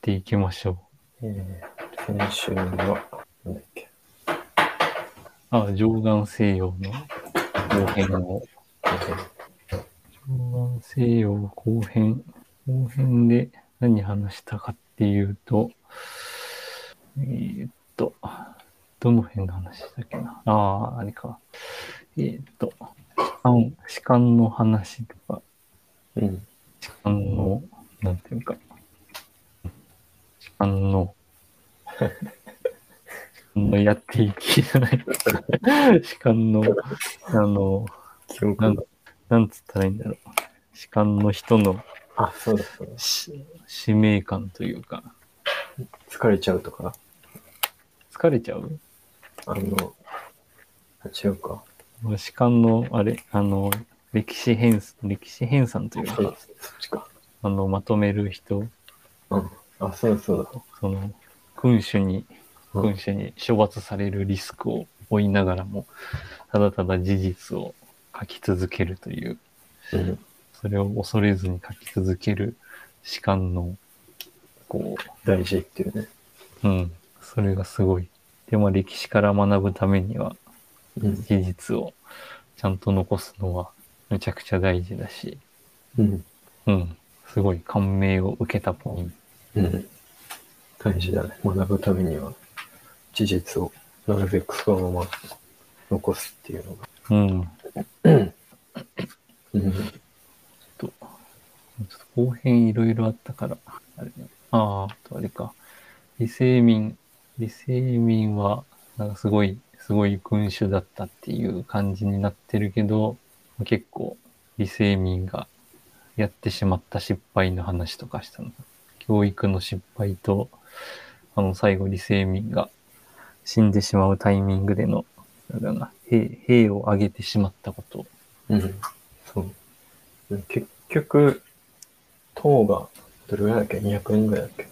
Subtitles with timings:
[0.00, 0.78] っていきましょ
[1.20, 1.26] う。
[1.26, 2.76] えー、先週は、なん
[3.54, 3.90] だっけ。
[5.50, 6.90] あ、上岸西洋の
[7.68, 8.42] 後編を。
[10.26, 12.24] 上岸西洋後編。
[12.66, 15.70] 後編で何話したかっていうと、
[17.18, 18.14] えーっと、
[19.00, 20.40] どの辺の話したっけな。
[20.46, 20.52] あ
[20.96, 21.38] あ、あれか。
[22.16, 22.72] えーっと、
[23.18, 25.42] 士官、士官の話とか、
[26.16, 26.46] うん。
[26.80, 27.62] 士官の、
[28.00, 28.56] なんていうか、
[30.60, 31.14] 士官の、
[33.56, 35.04] のやっていきじゃない。
[36.04, 36.62] 士官の、
[37.28, 37.86] あの、
[38.28, 38.76] 記憶がなん。
[39.30, 40.16] なんつったらいいんだろう。
[40.74, 41.82] 士官の人の
[42.16, 42.98] あ、そうだそうだ。
[42.98, 45.02] し使命感というか、
[46.10, 46.94] 疲れちゃうとか？
[48.12, 48.78] 疲れちゃう？
[49.46, 49.94] あの、
[51.02, 51.62] あ違うか。
[52.18, 53.70] 士官の、あれ、あの、
[54.12, 56.34] 歴史編、歴史編纂というか、そっ
[56.80, 57.08] ちか。
[57.42, 58.66] あの、まとめる人、
[59.30, 59.50] うん。
[59.80, 60.60] あ、そうだそうだ。
[60.78, 61.12] その、
[61.56, 62.24] 君主に、うん
[62.72, 65.86] 君主に処罰されるリスクを負いながらも、
[66.52, 67.74] ただただ事実を
[68.18, 69.38] 書き続けるという、
[69.92, 70.18] うん。
[70.52, 72.56] それを恐れずに書き続ける
[73.02, 73.76] 士官の、
[74.68, 76.08] こ大事っていうね。
[76.62, 78.06] う、うん、それがすごい。
[78.50, 80.36] でも歴史から学ぶためには、
[81.02, 81.16] うん。
[81.16, 81.92] 事実を
[82.56, 83.70] ちゃんと残すのは
[84.10, 85.38] めちゃくちゃ大事だし、
[85.98, 86.24] うん。
[86.66, 86.96] うん、
[87.32, 89.19] すごい感銘を受けたポイント。
[89.56, 89.88] うん。
[90.78, 91.30] 大事だね。
[91.44, 92.32] 学ぶためには、
[93.12, 93.72] 事実を
[94.06, 95.10] なるべくそのまま
[95.90, 96.88] 残すっていうのが。
[97.10, 97.50] うん。
[99.54, 99.72] うん。
[100.78, 103.56] と、ちょっと後編いろいろあったから、
[103.96, 104.28] あれね。
[104.52, 105.52] ああ、あとあれか。
[106.18, 106.96] 李世民、
[107.38, 108.64] 李世民は、
[108.96, 113.16] なんかすごい、すごい君主だったっていう感じになってるけど、
[113.64, 114.16] 結構、
[114.56, 115.46] 李世民が
[116.16, 118.52] やってしまった失敗の話とかしたの。
[119.10, 120.48] 教育の失敗と、
[121.34, 122.68] あの、最後李世民が
[123.44, 125.04] 死んでしまうタイミングでの、
[125.52, 128.06] なんだな、兵、兵を挙げてしまったこと。
[128.48, 128.74] うん。
[129.34, 129.40] そ
[130.30, 130.42] う。
[130.46, 131.42] 結局、
[132.36, 132.86] 唐が、
[133.26, 134.68] どれぐらいだっけ ?200 年ぐらいだっけ？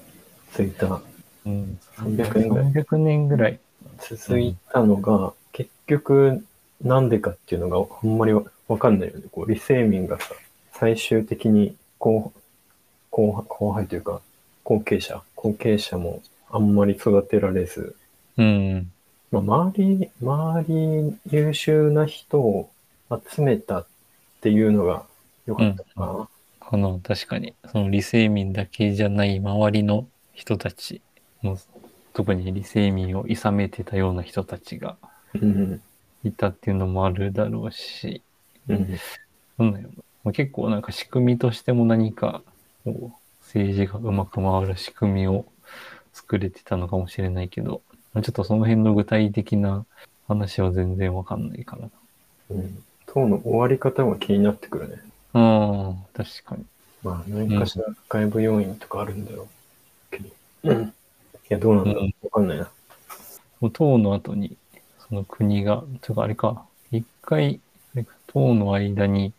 [0.53, 1.03] ついた、
[1.45, 3.59] うん、300年ぐらい300年ぐらい。
[3.99, 6.45] 続いたのが、結局、
[6.81, 9.25] なんでかっていうのがあんまりわわかんないよね。
[9.33, 10.27] こう、李世民がさ、
[10.75, 12.33] 最終的に後、
[13.11, 14.21] 後輩というか、
[14.69, 17.97] 後継者、後継者もあんまり育てられず、
[18.37, 18.93] うん。
[19.31, 22.69] まあ、周り、周り優秀な人を
[23.11, 23.87] 集めたっ
[24.43, 25.07] ていうのが
[25.47, 26.29] 良かったかな。
[26.61, 27.55] かな、確かに。
[27.73, 31.01] その李世民だけじゃない周りの人たち
[31.41, 31.57] も、
[32.13, 34.99] 特に李世民を諌めてたような人たちが
[35.33, 35.81] うん。
[36.25, 38.21] いたっていうのもあるだろうし、
[38.69, 39.01] うん。
[39.61, 39.65] う
[40.25, 42.43] まあ結構なんか仕組みとしても何か、
[42.85, 45.47] こう政治がうまく回る仕組みを
[46.13, 47.81] 作れてたのかもしれないけど、
[48.13, 49.87] まあちょっとその辺の具体的な
[50.27, 51.89] 話は全然わかんないからな。
[52.51, 52.85] うん。
[53.07, 55.03] 党の終わり方が気になってくるね。
[55.33, 56.65] うん、確かに。
[57.03, 59.47] まあ、何かしら外部要因とかあるんだろう
[60.11, 60.29] けど。
[60.65, 60.83] うん。
[60.83, 60.93] い
[61.49, 62.71] や、どうなんだろううんわかんないな。
[63.61, 64.57] もう唐の後に、
[65.09, 67.61] その国が、とかあれか、一回、
[67.95, 69.33] あれか唐の間に、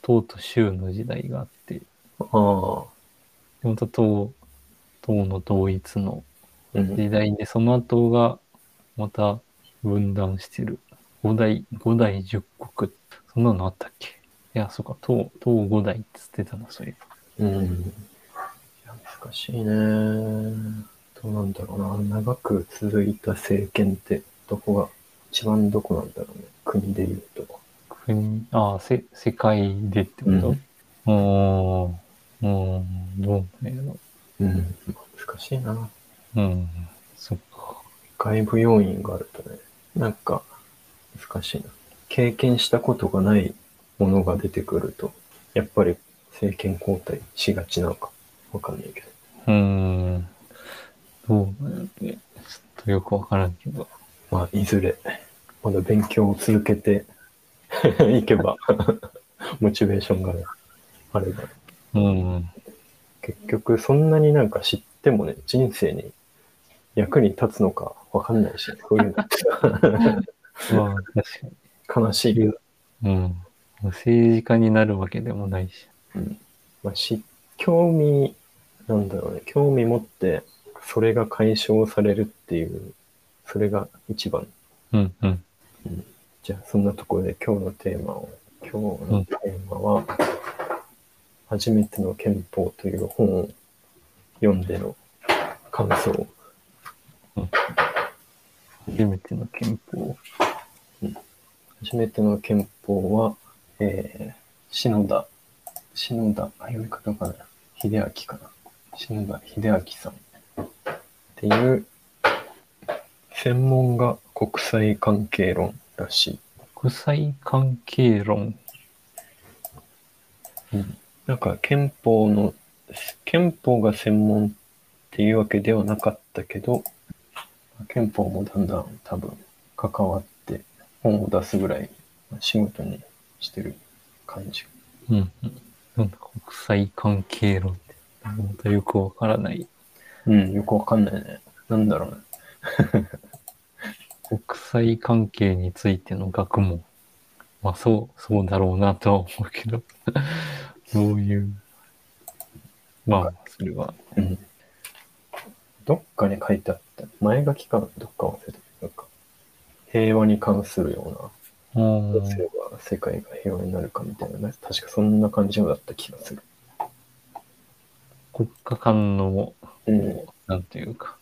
[0.00, 1.82] 唐と州の時代があって、で
[2.20, 2.91] ああ。
[3.62, 4.32] また唐、
[5.02, 6.24] 唐の統一の
[6.74, 6.96] うん。
[6.96, 8.38] 時代で、その後が、
[8.96, 9.40] また
[9.82, 10.78] 分断してる。
[11.22, 12.90] 五代、五代十国。
[13.32, 14.08] そんなのあったっけ？
[14.54, 16.96] いや、そうか、唐、唐五代って言ってたな、そういえ
[17.38, 17.46] ば。
[17.46, 17.64] うん。
[17.64, 17.82] い
[18.86, 19.64] や、難しいね。
[19.64, 22.20] どうなんだろうな。
[22.20, 24.88] 長く続いた政権って、どこが、
[25.30, 26.44] 一番どこなんだろうね。
[26.64, 27.60] 国で言うと。
[27.88, 30.48] 国、ああ、せ、世界でってこと？
[30.48, 32.00] うーん、
[32.42, 33.46] うーん、どう。
[34.40, 34.74] うん。
[35.26, 35.88] 難しいな。
[36.36, 36.68] うん、
[37.16, 37.82] そっか。
[38.18, 39.58] 外部要因があるとね、
[39.96, 40.42] なんか、
[41.30, 41.66] 難しいな。
[42.08, 43.54] 経験したことがない
[43.98, 45.12] ものが出てくると、
[45.54, 45.96] やっぱり
[46.32, 48.10] 政権交代しがちなのか、
[48.52, 49.06] わかんないけど。
[49.46, 50.28] うーん。
[51.28, 51.88] どうなんね。
[52.00, 52.18] ちょっ
[52.84, 53.86] とよくわからんけど。
[54.30, 54.96] まあ、いずれ、
[55.62, 57.04] まだ勉強を続けて
[58.18, 58.56] いけば、
[59.60, 60.44] モチベーションがね、
[61.12, 61.44] あれば、
[61.94, 62.50] うん。
[63.22, 66.12] 結局そんなになんか知ってもね、人生に
[66.94, 69.14] 役に立つのかわかんないし、そういう
[70.74, 71.52] まあ、確かに。
[71.94, 72.50] の悲しい
[73.04, 73.36] うん。
[73.84, 75.88] 政治家になるわけでもないし。
[76.82, 77.22] まあ、し、
[77.56, 78.34] 興味、
[78.86, 80.42] なんだろうね、興味持って、
[80.84, 82.92] それが解消されるっていう、
[83.46, 84.46] それが一番。
[84.92, 85.44] うん、うん。
[86.42, 88.28] じゃあ、そんなところで今日のテーマを、
[88.62, 90.04] 今日のテーマは、
[91.52, 93.48] 初めての憲法という本を
[94.36, 94.96] 読んでの
[95.70, 96.26] 感想。
[98.86, 100.16] 初めての憲法。
[101.82, 103.36] 初めての憲法は、
[103.80, 104.34] えー、
[104.70, 105.26] 篠田、
[105.94, 107.34] 篠田、あ、読み方かな。
[107.82, 108.50] 秀明かな。
[108.96, 110.12] 篠田秀明さん。
[110.62, 110.68] っ
[111.36, 111.84] ていう、
[113.34, 116.38] 専門が国際関係論らしい。
[116.74, 118.58] 国際関係論。
[120.72, 120.96] うん、
[121.26, 122.54] なんか憲法の、
[123.24, 124.50] 憲法が専門っ
[125.10, 126.82] ていうわけではなかったけど、
[127.88, 129.36] 憲法もだんだん多分
[129.76, 130.62] 関わって
[131.02, 131.90] 本を出すぐらい
[132.40, 133.00] 仕事に
[133.40, 133.76] してる
[134.26, 134.64] 感じ。
[135.10, 135.62] うんうん。
[135.96, 137.94] なんだ、国際関係論って。
[138.24, 138.32] ま
[138.62, 139.66] たよくわからない。
[140.26, 141.40] うん、よくわかんないね。
[141.68, 143.08] なんだろうね。
[144.28, 146.84] 国際関係についての学問。
[147.62, 149.82] まあそう、そうだろうなとは思うけど。
[150.92, 151.48] どういう。
[153.06, 153.94] まあ、それは。
[154.16, 154.38] うん。
[155.84, 157.04] どっかに書いてあった。
[157.20, 157.88] 前書きかな？
[157.98, 158.58] どっか忘れた。
[158.82, 159.06] なんか、
[159.90, 161.30] 平和に関するよ
[161.74, 164.54] うな、うんどうすれば世界が平和になるかみたいなね。
[164.62, 166.42] 確かそんな感じのだった気がする。
[168.32, 169.52] 国家間の、
[169.86, 170.20] うん。
[170.46, 171.16] なんていうか、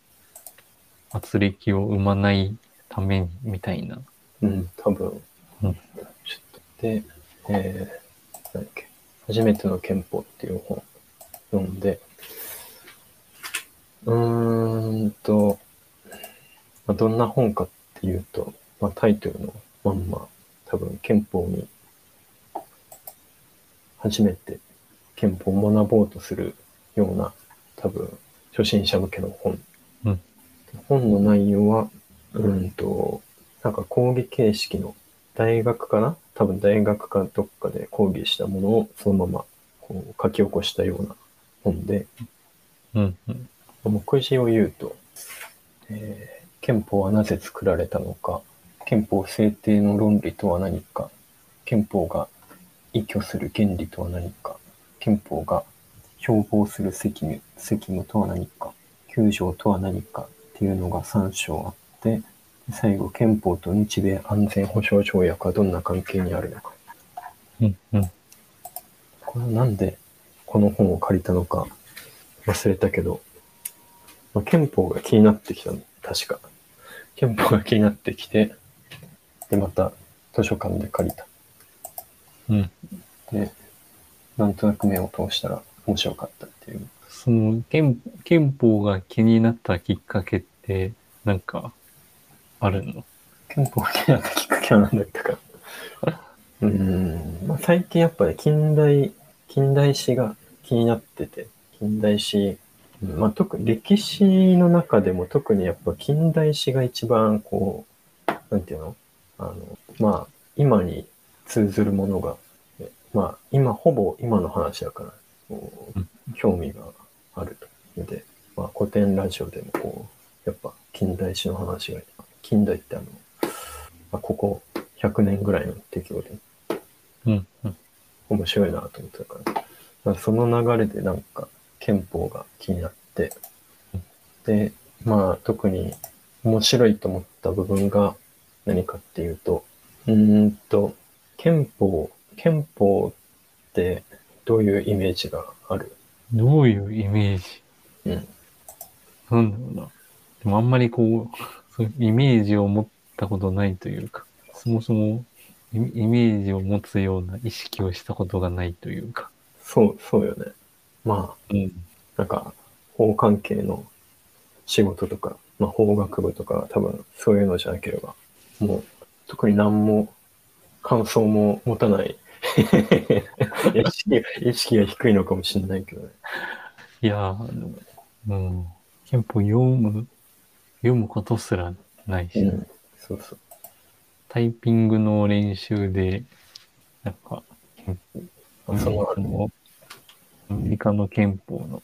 [1.12, 2.56] 圧力を生まない
[2.88, 3.98] ために、みたいな。
[4.42, 5.22] うん、多分。
[5.62, 6.02] うんちょっ
[6.52, 6.82] と。
[6.82, 7.02] で、
[7.48, 8.89] えー、なんだっけ。
[9.30, 10.82] 初めての憲法っていう本
[11.52, 12.00] 読んで、
[14.04, 15.60] うーんと、
[16.84, 17.68] まあ、どんな本かっ
[18.00, 19.54] ていうと、まあ、タイトルの
[19.84, 20.26] まんま、
[20.66, 21.68] 多分憲法に
[23.98, 24.58] 初めて
[25.14, 26.56] 憲法を学ぼうとする
[26.96, 27.32] ような、
[27.76, 28.12] 多分
[28.50, 29.60] 初心者向けの本。
[30.06, 30.20] うん
[30.88, 31.88] 本の内容は、
[32.34, 33.22] うんと、
[33.62, 34.94] なんか講義形式の
[35.34, 39.44] 大学かな多分大学かどっかで講義したものをそのまま
[39.82, 41.14] こう書き起こしたような
[41.62, 42.06] 本で、
[42.94, 43.48] うんうん。
[43.84, 44.96] 目次を言うと、
[45.90, 48.42] えー憲法はなぜ作られたのか、
[48.86, 51.10] 憲法制定の論理とは何か、
[51.64, 52.28] 憲法が
[52.92, 54.56] 依拠する原理とは何か、
[54.98, 55.64] 憲法が
[56.18, 58.72] 標榜する責務責務とは何か、
[59.16, 60.28] 9条とは何かっ
[60.58, 62.20] ていうのが3章あって、
[62.72, 66.72] 最後、憲法と日米安全保障条約はどんな関係にあるのか。
[67.60, 68.10] うんうん。
[69.20, 69.98] これはなんで
[70.46, 71.66] この本を借りたのか
[72.46, 73.20] 忘れたけど、
[74.34, 76.40] まあ、憲法が気になってきたの、確か。
[77.16, 78.54] 憲法が気になってきて、
[79.50, 79.92] で、また
[80.34, 81.26] 図書館で借りた。
[82.48, 82.70] うん。
[83.32, 83.52] で、
[84.36, 86.88] なんとなく目を通したら面白かったっていう。
[87.08, 90.92] その憲、憲法が気になったきっかけって、
[91.24, 91.72] なんか、
[92.60, 93.04] あるの？
[93.48, 95.38] 憲法なったきっかけは何だったか。
[96.60, 99.12] うーん、まあ、最近やっぱり近代、
[99.48, 101.48] 近代史が気になってて、
[101.78, 102.58] 近代史、
[103.02, 103.18] うん。
[103.18, 107.86] まあ、特に歴史の中でも特にやっぱ近代史が一番こ
[108.28, 108.96] う、なんていうの？
[109.38, 111.06] あの、まあ、今に
[111.46, 112.36] 通ずるものが、
[112.78, 115.12] えまあ、今、ほぼ今の話だから、
[115.48, 116.82] こう興味が
[117.34, 117.56] ある
[117.96, 118.04] と。
[118.04, 118.24] で、
[118.54, 120.06] まあ、古典ラジオでもこ
[120.46, 122.00] う、やっぱ近代史の話が、
[122.42, 123.04] 近代ってあの、
[124.12, 124.62] まあ、ここ
[124.98, 126.30] 100年ぐらいの出来事で
[127.26, 127.76] うんうん。
[128.30, 129.64] 面白いなと思ってたから、
[130.04, 131.48] まあ、その流れでなんか
[131.78, 133.32] 憲法が気になって、
[134.46, 134.72] で、
[135.04, 135.94] まあ特に
[136.44, 138.14] 面白いと思った部分が
[138.66, 139.64] 何かっていうと、
[140.06, 140.94] うーんと、
[141.36, 144.02] 憲法、憲法って
[144.44, 145.94] どういうイメージがある？
[146.32, 147.44] どういうイメージ？
[148.06, 148.28] うん。
[149.30, 149.88] なんだろうな。
[150.44, 151.36] でもあんまりこう、
[151.84, 155.24] そイメージを持ったことないというか、そもそも
[155.72, 159.30] イイメージを持つような意識をしたことがないというか。
[159.62, 160.46] そう、そうよね。
[161.04, 161.72] まあ、うん。
[162.16, 162.52] なんか、
[162.96, 163.86] 法関係の
[164.66, 168.14] 仕事とか、まあ、法学部とか、多分そういうのじゃなければ、
[168.58, 168.84] もう、
[169.26, 170.12] 特に何も
[170.82, 172.16] 感想も持たない。
[173.74, 176.08] 意識意識が低いのかもしれないけどね。
[177.02, 177.36] いや
[178.28, 178.66] うん。
[179.06, 180.06] 憲法読む、
[180.82, 181.74] 読むことすら
[182.06, 182.66] ないし、うん。
[182.98, 183.38] そうそう。
[184.28, 186.24] タイピングの練習で、
[187.02, 187.42] なんか、
[188.66, 189.50] その
[190.48, 191.82] アメリカの憲法の、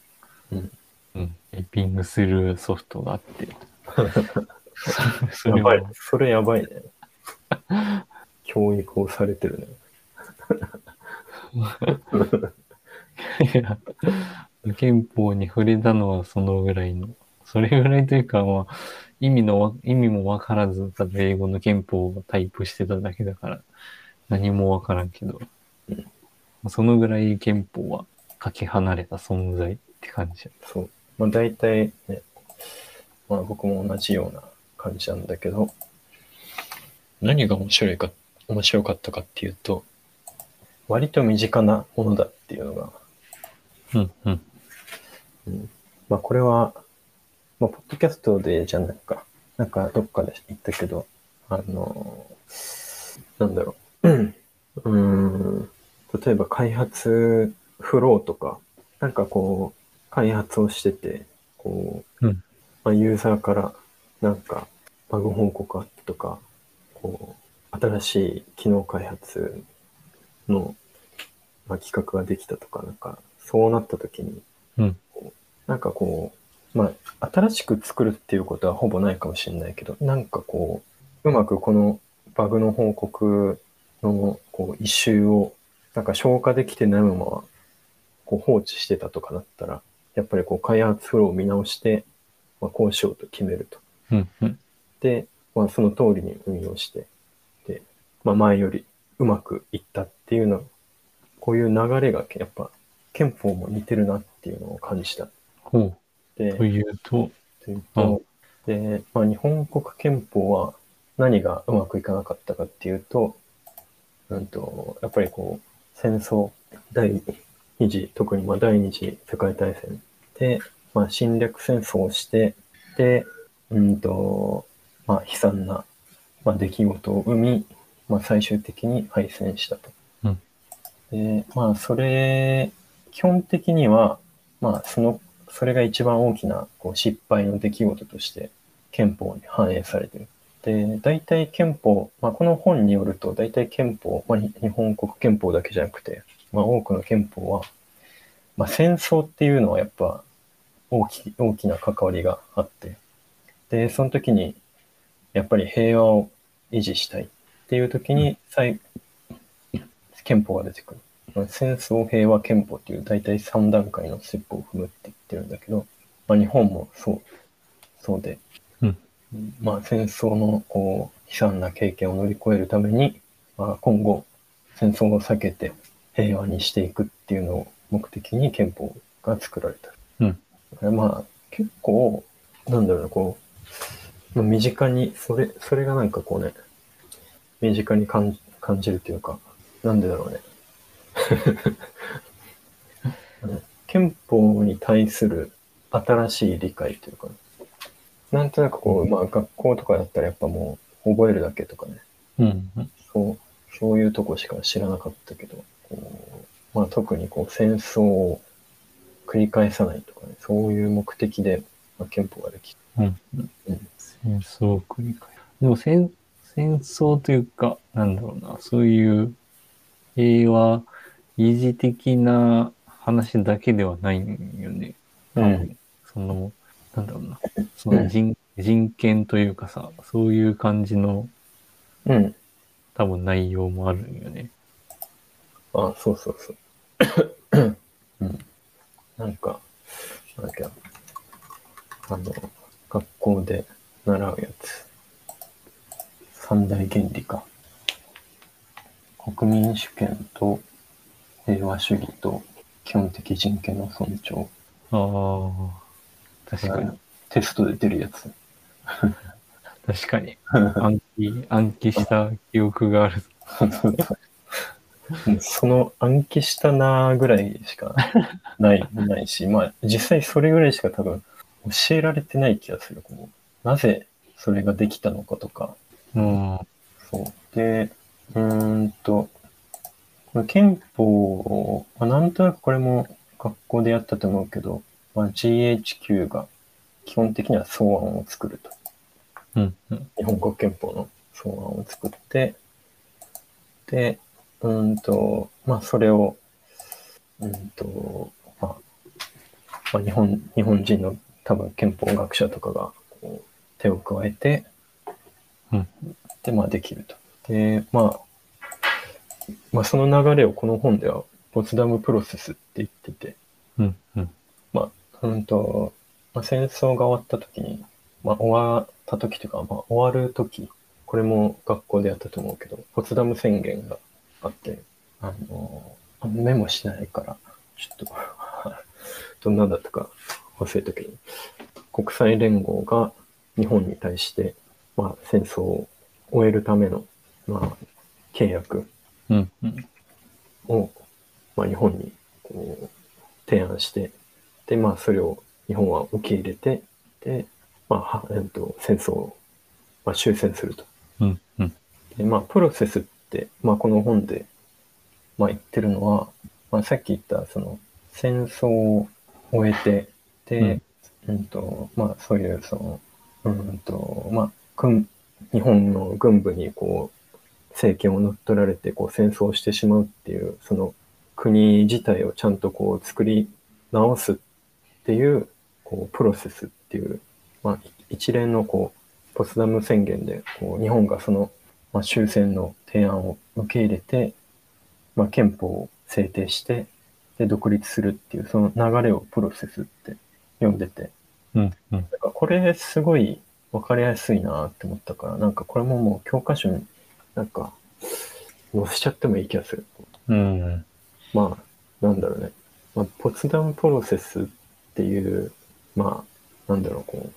[0.51, 0.71] うん
[1.15, 3.49] うん、タイピングするソフトがあって、
[5.31, 5.91] それはやばい。
[5.93, 6.67] それやばいね。
[8.43, 9.67] 教育をされてるね。
[13.53, 13.77] いや
[14.75, 17.09] 憲法に触れたのはそのぐらいの、
[17.47, 18.75] それぐらいというか、まあ、
[19.19, 23.61] 意味のわ、意味もわからず、ただ英語の憲法をタイプしてただけだから、
[24.29, 25.41] 何もわからんけど、
[25.89, 26.05] うん
[26.69, 28.05] そのぐらい憲法は
[28.39, 30.49] かけ離れた存在って感じ。
[30.65, 30.89] そう。
[31.17, 32.21] まあ大体ね、
[33.29, 34.43] まあ僕も同じような
[34.77, 35.69] 感じなんだけど、
[37.21, 38.11] 何が面白いか、
[38.47, 39.83] 面白かったかっていうと、
[40.87, 42.89] 割と身近なものだっていうのが、
[43.95, 44.41] うん、うん。
[45.47, 45.69] うん、
[46.09, 46.73] まあこれは、
[47.59, 49.23] まあ、ポッドキャストでじゃないか、
[49.57, 51.05] なんかどっかで言ったけど、
[51.49, 52.25] あの、
[53.39, 54.09] なんだろう。
[54.09, 55.69] うーん、
[56.23, 58.59] 例えば開発フローとか、
[58.99, 61.25] なんかこう、開発をしてて、
[61.57, 62.43] こう、うん
[62.83, 63.73] まあ、ユーザーから
[64.21, 64.67] なんか
[65.09, 66.39] バグ報告あったとか、
[66.93, 67.35] こ
[67.73, 69.63] う、新しい機能開発
[70.47, 70.75] の、
[71.67, 74.41] まあ、企画ができたとか、なんか、そうなった時に、
[74.77, 74.97] うん。
[75.67, 76.37] なんかこう、
[76.77, 80.83] まあ、新しく作るっていうことはほぼないかもしれないけど、なんかこ
[81.23, 81.99] う、うまくこの
[82.35, 83.59] バグの報告
[84.03, 85.53] のこう一周を、
[85.95, 87.43] なんか消化できてないまま、
[88.25, 89.81] こう放置してたとかだったら、
[90.13, 92.05] やっぱりこう開発フローを見直して、
[92.61, 93.79] まあ、こうしようと決めると。
[94.11, 94.59] うん、うん。
[94.99, 97.07] で、まあ、その通りに運用して、
[97.67, 97.81] で、
[98.23, 98.85] まあ、前より
[99.17, 100.63] うまくいったっていうの、
[101.39, 102.69] こういう流れがやっぱ
[103.13, 105.27] 憲法も似てるなっていうのを感じた。
[105.63, 105.95] ほ
[106.37, 106.57] で、う。
[106.57, 107.31] というと、
[107.63, 108.21] というと、
[108.65, 110.73] で、まあ、日本国憲法は
[111.17, 113.35] 何がうまくいかなかったかっていうと、
[114.29, 116.51] うんと、やっぱりこう、戦争、
[116.93, 117.21] 第
[117.79, 120.01] 二次、特にまあ第二次世界大戦
[120.39, 120.59] で、
[120.93, 122.55] まあ、侵略戦争をして、
[122.97, 123.25] で、
[123.71, 124.65] うんと、
[125.05, 125.85] まあ、悲惨な、
[126.43, 127.65] まあ、出来事を生み、
[128.09, 129.91] まあ、最終的に敗戦したと。
[130.23, 130.41] うん
[131.11, 132.71] で、まあ、それ、
[133.11, 134.19] 基本的には、
[134.61, 138.49] まあ、その、それが一番大きなこう失敗の出来事として
[138.91, 140.27] 憲法に反映されてる。
[140.63, 147.61] で、大体憲法、まあ、この本によると、大体憲法、まあ、日本国憲法だけじゃなくて、まあ、多くの憲法は、
[148.57, 150.23] まあ、戦争っていうのはやっぱ
[150.89, 152.97] 大き大きな関わりがあって、
[153.69, 154.55] で、その時に、
[155.33, 156.29] やっぱり平和を
[156.71, 157.27] 維持したいっ
[157.67, 158.79] ていう時に、最
[160.23, 160.99] 憲法が出てくる。
[161.37, 165.85] まあ戦争平和憲法っていう大体3段階のステップを踏むって言ってるんだけど、
[166.27, 167.21] まあ、日本もそう、
[168.01, 168.39] そうで、
[168.81, 168.97] うん
[169.61, 173.21] まあ戦争のこう悲惨な経験を乗り越えるために、
[173.57, 174.25] まあ、今後
[174.75, 175.73] 戦争を避けて
[176.13, 179.91] 平和にしていくっていうのを目的に憲法が作られた。
[180.19, 180.25] う
[180.91, 182.23] んまあ結構、
[182.67, 183.37] なんだろうな、こ
[184.35, 186.53] う、まあ、身近に、それ、それがなんかこうね、
[187.61, 189.39] 身近に感じ感じるというか、
[189.83, 190.39] なんでだろうね。
[193.87, 195.51] 憲法に対する
[195.91, 197.27] 新しい理解というか、
[198.31, 202.01] なんとなくこう、まあ学校とかだったらやっぱもう覚えるだけとかね、
[202.39, 202.91] うん、うん。
[203.13, 203.37] そう、
[203.77, 206.43] そういうとこしか知らなかったけど、こ
[206.75, 208.41] うまあ特にこう戦争を
[209.25, 211.63] 繰り返さないとかね、そういう目的で、
[211.97, 213.19] まあ、憲法ができうん。
[213.37, 213.49] うん
[214.23, 215.35] 戦争を繰り返す。
[215.61, 216.11] でも戦、
[216.55, 219.33] 戦争というか、なんだろうな、そういう
[220.15, 220.81] 平和
[221.37, 224.95] 維持的な話だけではないんよね。
[225.35, 225.77] うん
[226.13, 226.51] その、
[226.95, 227.39] なんだろうな、
[227.75, 231.29] その人,、人権というかさ、そういう感じの
[232.05, 232.35] うん。
[232.93, 234.49] 多分内容もあるんよね。
[235.73, 237.77] あ、そうそうそう。
[238.21, 238.39] うん。
[239.17, 239.59] なんか、
[240.37, 240.71] なんだっけな
[242.09, 242.33] あの、
[242.89, 243.65] 学校で
[244.05, 244.87] 習うやつ。
[246.33, 247.43] 三大原理か。
[249.17, 250.59] 国民主権と
[251.47, 252.43] 平和主義と
[252.83, 254.49] 基本的人権の尊重。
[254.91, 255.71] あ
[256.51, 256.91] あ、確かに。
[257.29, 258.31] テストで出るやつ。
[259.85, 260.37] 確かに。
[260.51, 263.23] 暗記、暗記した記憶がある。
[265.39, 267.95] その暗記したなーぐらいしか
[268.59, 271.23] ない、 ないし、まあ実際それぐらいしか多分
[271.89, 273.01] 教えられてない気がする。
[273.01, 273.29] こ
[273.63, 275.75] うなぜそれができたのかとか。
[276.13, 276.59] うん。
[277.09, 277.55] そう。
[277.55, 277.89] で、
[278.35, 279.29] うーんと、
[280.33, 283.07] これ憲法、まあ、なんとなくこれも
[283.39, 284.83] 学校でやったと思うけど、
[285.15, 286.47] まあ、GHQ が
[287.05, 288.69] 基本的には草案を作ると。
[289.55, 289.75] うん。
[289.91, 290.09] うん。
[290.17, 292.55] 日本国憲法の草案を作って、
[293.87, 294.19] で、
[294.61, 296.35] うーんと、まあ、それを、
[297.39, 298.31] うーんと、
[298.61, 298.75] まあ、
[299.93, 302.91] まあ、日本、日本人の多分憲法学者とかが
[303.21, 303.41] こう
[303.77, 304.65] 手を加えて、
[305.71, 305.87] うん
[306.43, 307.15] で、まあ、できると。
[307.47, 308.19] で、まあ、
[309.71, 313.35] まあ、その流れをこの本では、ポツダムプロセスって言ってて、
[313.79, 313.95] うん。
[314.15, 314.29] うん。
[314.73, 315.93] まあ、うんと、
[316.33, 317.83] まあ、戦争が終わった時に、
[318.23, 320.69] まあ、終わった時というか、まあ、終わる時、
[321.05, 323.97] これも学校でやったと思うけど、ポツダム宣言が
[324.41, 324.79] あって、
[325.21, 327.37] あの、あメモしないから、
[327.77, 328.05] ちょっと、
[329.41, 330.09] どんなんだったか
[330.59, 331.11] 忘れたけど、
[331.93, 333.13] 国際連合が、
[333.55, 334.53] 日本に対して、
[334.95, 335.87] まあ、戦争を
[336.31, 337.05] 終えるための、
[337.47, 337.85] まあ、
[338.33, 338.87] 契約
[339.29, 339.51] うん。
[339.63, 339.87] うん。
[340.67, 340.91] を、
[341.55, 342.11] まあ、日本に
[342.43, 342.89] こう
[343.49, 344.11] 提案して、
[344.67, 346.81] で、まあ、それを日本は受け入れて、
[347.21, 347.45] で、
[347.89, 349.37] まあ、はえっと、戦争を、
[350.05, 350.85] まあ、終戦すると。
[351.19, 351.39] うん。
[351.59, 351.73] うん。
[352.17, 354.45] で、まあ、プロセスって、まあ、この本で、
[355.37, 356.27] まあ、言ってるのは、
[356.71, 357.79] まあ、さっき言った、その、
[358.11, 359.07] 戦争を
[359.51, 360.09] 終えて、
[360.45, 360.81] で、
[361.27, 362.99] うん、と、まあ、そういう、その、
[363.45, 365.07] うんと、まあ、軍、
[365.51, 367.16] 日本の軍部に、こう、
[367.77, 370.95] 政権を乗っ取られて、こう、戦争をしてしまうっていう、その、
[371.35, 373.47] 国自体をちゃんとこう、作り
[373.91, 374.35] 直すっ
[375.05, 375.47] ていう、
[375.83, 377.21] こう、プロセスっていう、
[377.63, 377.79] まあ、
[378.09, 381.51] 一連の、こう、ポツダム宣言で、こう、日本がその、
[381.93, 384.33] まあ、終戦の提案を受け入れて、
[385.15, 386.87] まあ、憲法を制定して、
[387.37, 390.17] で、独立するっていう、その流れをプロセスって
[390.59, 391.11] 読んでて、
[391.53, 391.63] うん。
[391.63, 391.71] うん。
[391.91, 393.39] なんかこれすごい
[393.71, 396.83] 分かりやすいなって思ったから、なんかこれももう教科書に
[397.37, 397.71] なんか
[398.73, 399.85] 載せちゃってもいい気がする。
[400.27, 400.85] うん。
[401.33, 401.57] ま
[402.01, 402.51] あ、なんだろうね。
[402.95, 404.45] まあ、ポツダムプロセスっ
[404.95, 405.51] ていう、
[405.95, 406.25] ま
[406.67, 407.29] あ、なんだろう、こ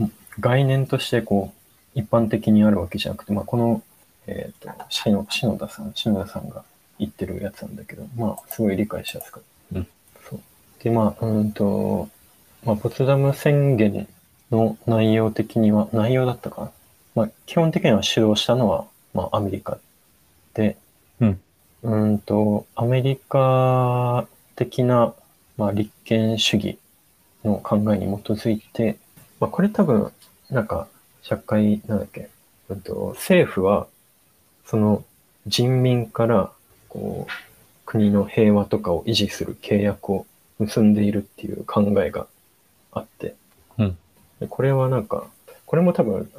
[0.00, 0.04] う、
[0.38, 1.54] 概念としてこ
[1.96, 3.82] う、一般的にあるわけじゃなくて、まあ、この、
[4.26, 6.62] えっ、と、篠篠田さん、篠田さんが
[6.98, 9.78] 言ってるやつなんだけど、まあ、すごい理解しやすかった。
[9.78, 9.86] うん
[10.28, 10.40] そう。
[10.82, 12.10] で、まあ、うーんと、
[12.62, 14.06] まあ、ポツダム宣言
[14.50, 16.70] の内容的には、内容だったかな。
[17.14, 19.78] まあ、基本的には主導したのは、まあ、アメリカ
[20.52, 20.76] で、
[21.20, 21.40] うん。
[21.82, 25.14] うーんと、アメリカ的な、
[25.56, 26.78] まあ、立憲主義
[27.44, 28.96] の考えに基づいて、
[29.40, 30.12] まあ、これ多分、
[30.50, 30.88] なんか、
[31.22, 32.28] 社会、なんだっけ、
[32.68, 33.86] うんと、政府は、
[34.66, 35.04] その
[35.46, 36.50] 人民から、
[36.88, 37.32] こう、
[37.86, 40.26] 国の平和とかを維持する契約を
[40.58, 42.26] 結んでいるっていう考えが
[42.92, 43.34] あって、
[43.78, 43.98] うん。
[44.40, 45.26] でこれはなんか、
[45.66, 46.30] これも多分、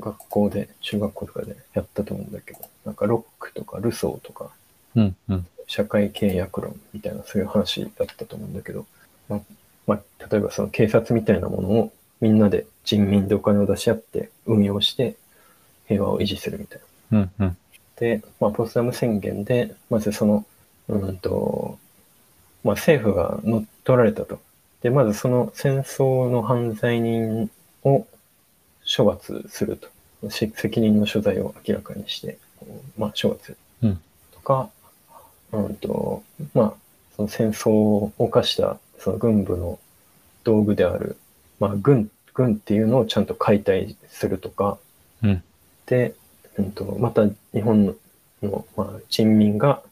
[0.00, 4.50] 学校で、中学校とかでやったと思うんだけど、なんかロックとかルソーとか、
[4.96, 5.16] うん。
[5.28, 5.46] うん。
[5.66, 8.86] 社会契約論みたいなそういう話だったと思うんだけど、
[9.28, 9.40] まあ、
[9.86, 15.16] まあ、例えばその警察みたいなものをみんなで人民でお金を出し合って運用して
[15.86, 16.80] 平和を維持するみたい
[17.10, 17.18] な。
[17.18, 17.30] うん。
[17.38, 17.56] うん。
[17.96, 20.44] で、まあ、ポツダム宣言で、まずその、
[20.88, 21.78] うんと、
[22.62, 24.40] まあ、政府が乗っ取られたと。
[24.82, 27.50] で、まずその戦争の犯罪人
[27.84, 28.06] を
[28.84, 29.88] 処罰すると。
[30.30, 32.38] し責任の所在を明らかにして、
[32.96, 34.00] まあ、処罰うん。
[34.32, 34.70] とか、
[35.52, 36.22] うんと、
[36.54, 36.74] まあ、
[37.16, 39.78] その戦争を犯したその軍部の
[40.44, 41.16] 道具である、
[41.60, 44.78] まあ、軍、軍っていうのをちゃんと解体するとか、
[45.22, 45.42] うん。
[45.86, 46.14] で、
[46.56, 47.94] うんと、また日本
[48.42, 49.82] の、まあ、人民が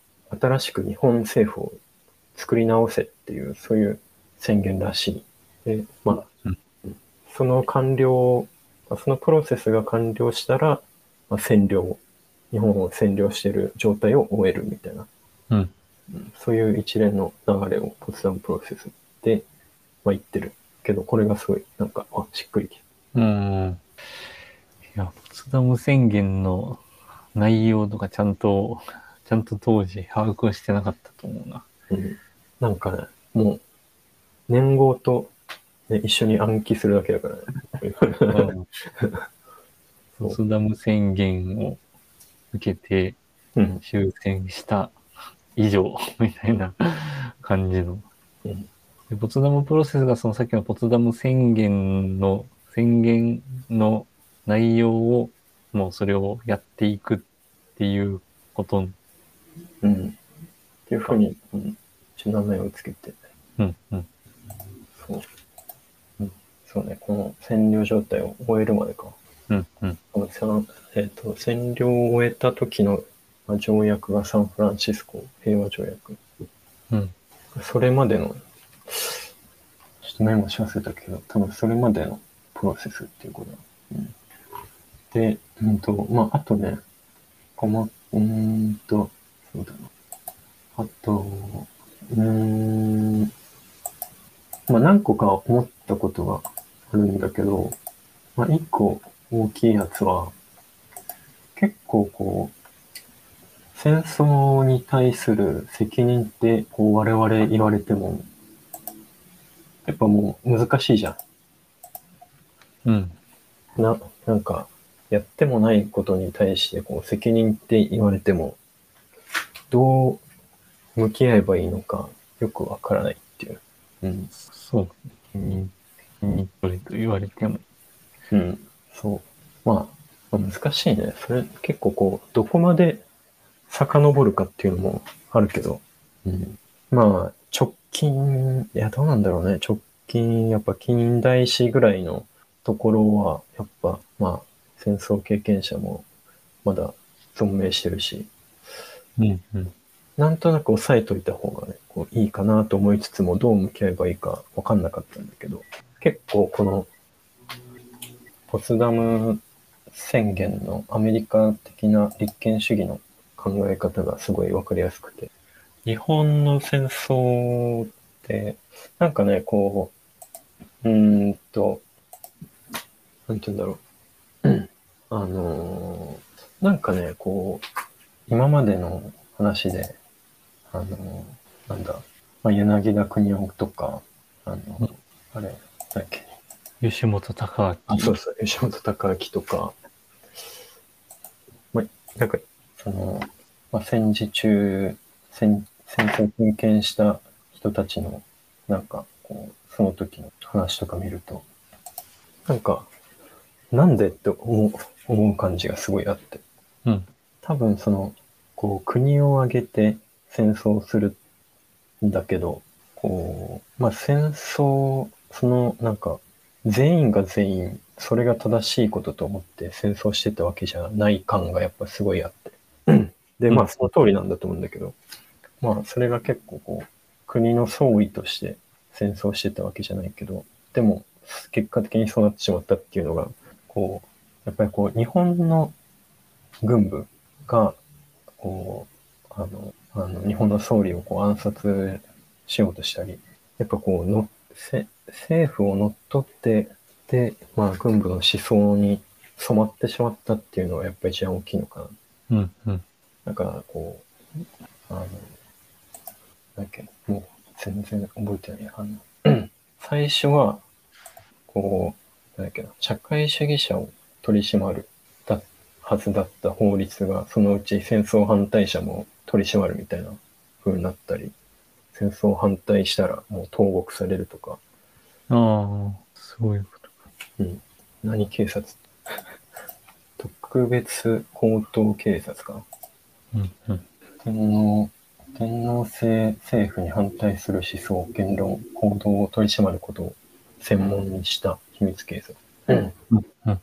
[0.41, 1.73] 新しく日本政府を
[2.37, 4.01] 作り直せっていう、そういう
[4.39, 5.25] 宣言らしい。
[5.65, 6.59] で、まあ、うん
[7.35, 8.47] その完了、
[8.93, 10.83] まあそのプロセスが完了したら、
[11.31, 11.97] まあ、占領、
[12.51, 15.07] 日本を占領している状態を終えるみたいな、
[15.51, 15.71] うん。
[16.15, 18.91] うんそういう一連の流れをポツダムプロセス
[19.23, 19.45] で、
[20.05, 20.53] まあ、言ってる。
[20.85, 22.83] けど、これがすごい、なんか、あ、しっくりきた。
[23.15, 23.79] うん。
[24.95, 26.79] いや、ポツダム宣言の
[27.35, 28.83] 内容とかちゃんと、
[29.25, 31.65] ちゃんと当時把握してなかったと思うな。
[31.91, 32.19] うん
[32.61, 32.99] なんかね、
[33.33, 33.61] もう、
[34.49, 35.31] 年号と、
[35.93, 38.67] ね、一緒に暗記するだけだからね。
[40.19, 41.79] ポツダム宣言を
[42.55, 43.15] 受けて
[43.55, 43.81] うん。
[43.81, 44.91] 終戦した
[45.57, 46.75] 以上みたいな
[47.41, 47.99] 感じの。
[48.45, 48.69] うん
[49.11, 54.07] でポツダムプロセスがそのさっきのポツダム宣言の宣言の
[54.47, 55.29] 内容を
[55.75, 57.19] もうそれをやっていくっ
[57.77, 58.23] ていう
[58.55, 58.89] こと。
[59.83, 60.09] うん。
[60.09, 60.11] っ
[60.87, 61.77] ていうふうに、うん、
[62.25, 63.13] 名前をつけて、
[63.59, 64.07] うんうん
[65.07, 65.21] そう。
[66.75, 69.07] うん、そうね、この占領状態を終えるまでか。
[69.49, 69.99] うんうん
[70.95, 73.03] えっ、と、占領を終えた時の
[73.47, 76.17] まあ条約がサンフランシスコ平和条約。
[76.93, 77.11] うん
[77.61, 78.35] それまでの、ちょ
[80.15, 82.19] っとメモし忘れたけど、多分それまでの
[82.55, 83.57] プロセスっていうことだ。
[83.97, 84.15] うん、
[85.13, 86.79] で、うんと、まあ、あとね、
[87.55, 89.11] この、うーんと、
[89.53, 89.79] そうだな。
[90.79, 91.27] あと、
[92.11, 93.33] うーん、
[94.69, 96.41] まあ、何個か思ったことが
[96.93, 97.73] あるんだけど、
[98.37, 99.01] まあ、一個
[99.31, 100.31] 大きいやつは、
[101.57, 102.63] 結構こう、
[103.75, 108.23] 戦争に対する責任ってこう我々言われても、
[109.87, 111.17] やっぱもう難しいじゃ
[112.85, 113.11] うんん。
[113.77, 114.69] な、なんか、
[115.11, 118.57] やってもないことに対してこう責任って言われても、
[119.71, 120.21] ど
[120.97, 122.09] う向き合えばいいのか
[122.41, 123.61] よくわからないっていう。
[124.03, 124.29] うん。
[124.31, 124.89] そ
[125.35, 125.39] う。
[125.39, 125.69] に、
[126.27, 127.59] に、それと言われても。
[128.31, 128.59] うん、
[128.95, 129.69] そう。
[129.69, 129.89] ま
[130.33, 131.15] あ、まあ難しいね。
[131.27, 133.05] それ結構こう、どこまで
[133.69, 135.81] 遡るかっていうのもあるけど、
[136.27, 136.59] うん、
[136.91, 139.59] まあ、直近、いや、どうなんだろうね。
[139.67, 142.27] 直近、やっぱ近代史ぐらいの
[142.65, 146.05] ところは、やっぱ、まあ、戦争経験者も
[146.65, 146.93] まだ
[147.35, 148.27] 存命してるし、
[149.19, 149.73] うんうん。
[150.17, 155.63] なんとなく押さえといた方がね、こういいかなと思いつつも、どう向き合えばいいか分かんなかったんだけど、
[156.03, 156.87] 結構この、
[158.49, 159.41] ポツダム
[159.93, 163.01] 宣言のアメリカ的な立憲主義の
[163.37, 165.31] 考え方がすごい分かりやすくて、
[165.85, 167.89] 日本の戦争っ
[168.23, 168.57] て、
[168.99, 169.93] なんかね、こ
[170.83, 171.81] う、うーんと、
[173.29, 173.79] なんて言うんだろ
[174.43, 174.69] う。
[175.11, 176.33] あのー
[176.65, 177.67] なんかね、こう、
[178.29, 179.97] 今までの話で、
[180.73, 181.25] あの、
[181.69, 182.01] なんだ、
[182.43, 184.01] まあ、柳田国夫とか、
[184.45, 184.89] あの、うん
[185.35, 185.55] あれ、
[185.95, 186.25] だっけ、
[186.81, 187.99] 吉本隆あ、明。
[187.99, 189.73] そうそう、吉本隆明とか、
[191.73, 192.39] まあ、なんか、
[192.79, 193.21] その、
[193.71, 194.97] まあ、戦時中、
[195.31, 197.21] 戦戦争を経験した
[197.53, 198.23] 人たちの、
[198.67, 201.43] なんか、こう、その時の話とか見ると、
[202.49, 202.87] なんか、
[203.71, 204.73] なんでって思う
[205.07, 206.41] 思う感じがすごいあって。
[206.87, 207.07] うん。
[207.43, 208.15] 多分その、
[208.55, 209.97] こう、国を挙げて
[210.31, 211.15] 戦争をする
[212.05, 212.63] んだけど、
[212.95, 216.21] こう、まあ戦争、その、なんか、
[216.67, 222.33] 全員が全員、それが正しいことと思って戦争してたわけじゃない感がやっぱすごいあっ
[222.87, 223.13] て。
[223.41, 224.95] で、まあその通りなんだと思うんだけど、
[225.61, 226.87] まあそれが結構こう、
[227.27, 228.57] 国の総意として
[228.93, 231.05] 戦争してたわけじゃないけど、でも
[231.51, 233.29] 結果的にそうなってしまったっていうのが、
[233.69, 235.73] こう、やっぱりこう、日本の
[236.63, 237.07] 軍部
[237.47, 237.75] が、
[238.37, 238.87] こ
[239.31, 242.01] う、あの、あの日本の総理をこう暗殺
[242.47, 243.19] しようとしたり、
[243.59, 246.69] やっぱこうのせ、政府を乗っ取って、
[247.09, 249.03] で、まあ、軍部の思想に
[249.37, 252.39] 染まってしまったっていうのがやっぱり一番大きいのかな。
[252.39, 252.85] うんうん。
[253.25, 254.03] だから、こ
[254.37, 254.43] う、
[254.89, 255.09] あの、なん
[256.57, 257.25] だっけ、もう
[257.59, 258.73] 全然覚えてない。
[258.75, 259.49] あの、
[259.81, 260.59] 最初は、
[261.47, 261.95] こ
[262.37, 263.91] う、なんだっけな、社会主義者を
[264.23, 264.89] 取り締まる
[265.27, 265.41] だ
[265.83, 270.11] はずだった法律が、そのうち戦争反対者も取り締まるみたいな
[270.65, 271.33] 風になったり、
[271.93, 274.59] 戦争を反対したらもう投獄されるとか、
[275.35, 276.95] ああ、そういうことか。
[277.39, 277.63] うん、
[278.05, 278.65] 何警察？
[280.19, 282.63] 特別高等警察か？
[283.33, 283.87] なうんうん。
[284.23, 284.91] 天皇、
[285.39, 290.15] 天皇制政府に反対する思想、言論、行動を取り締まることを
[290.61, 292.37] 専門にした秘密警察。
[292.69, 292.93] うん。
[293.11, 293.61] うんうん。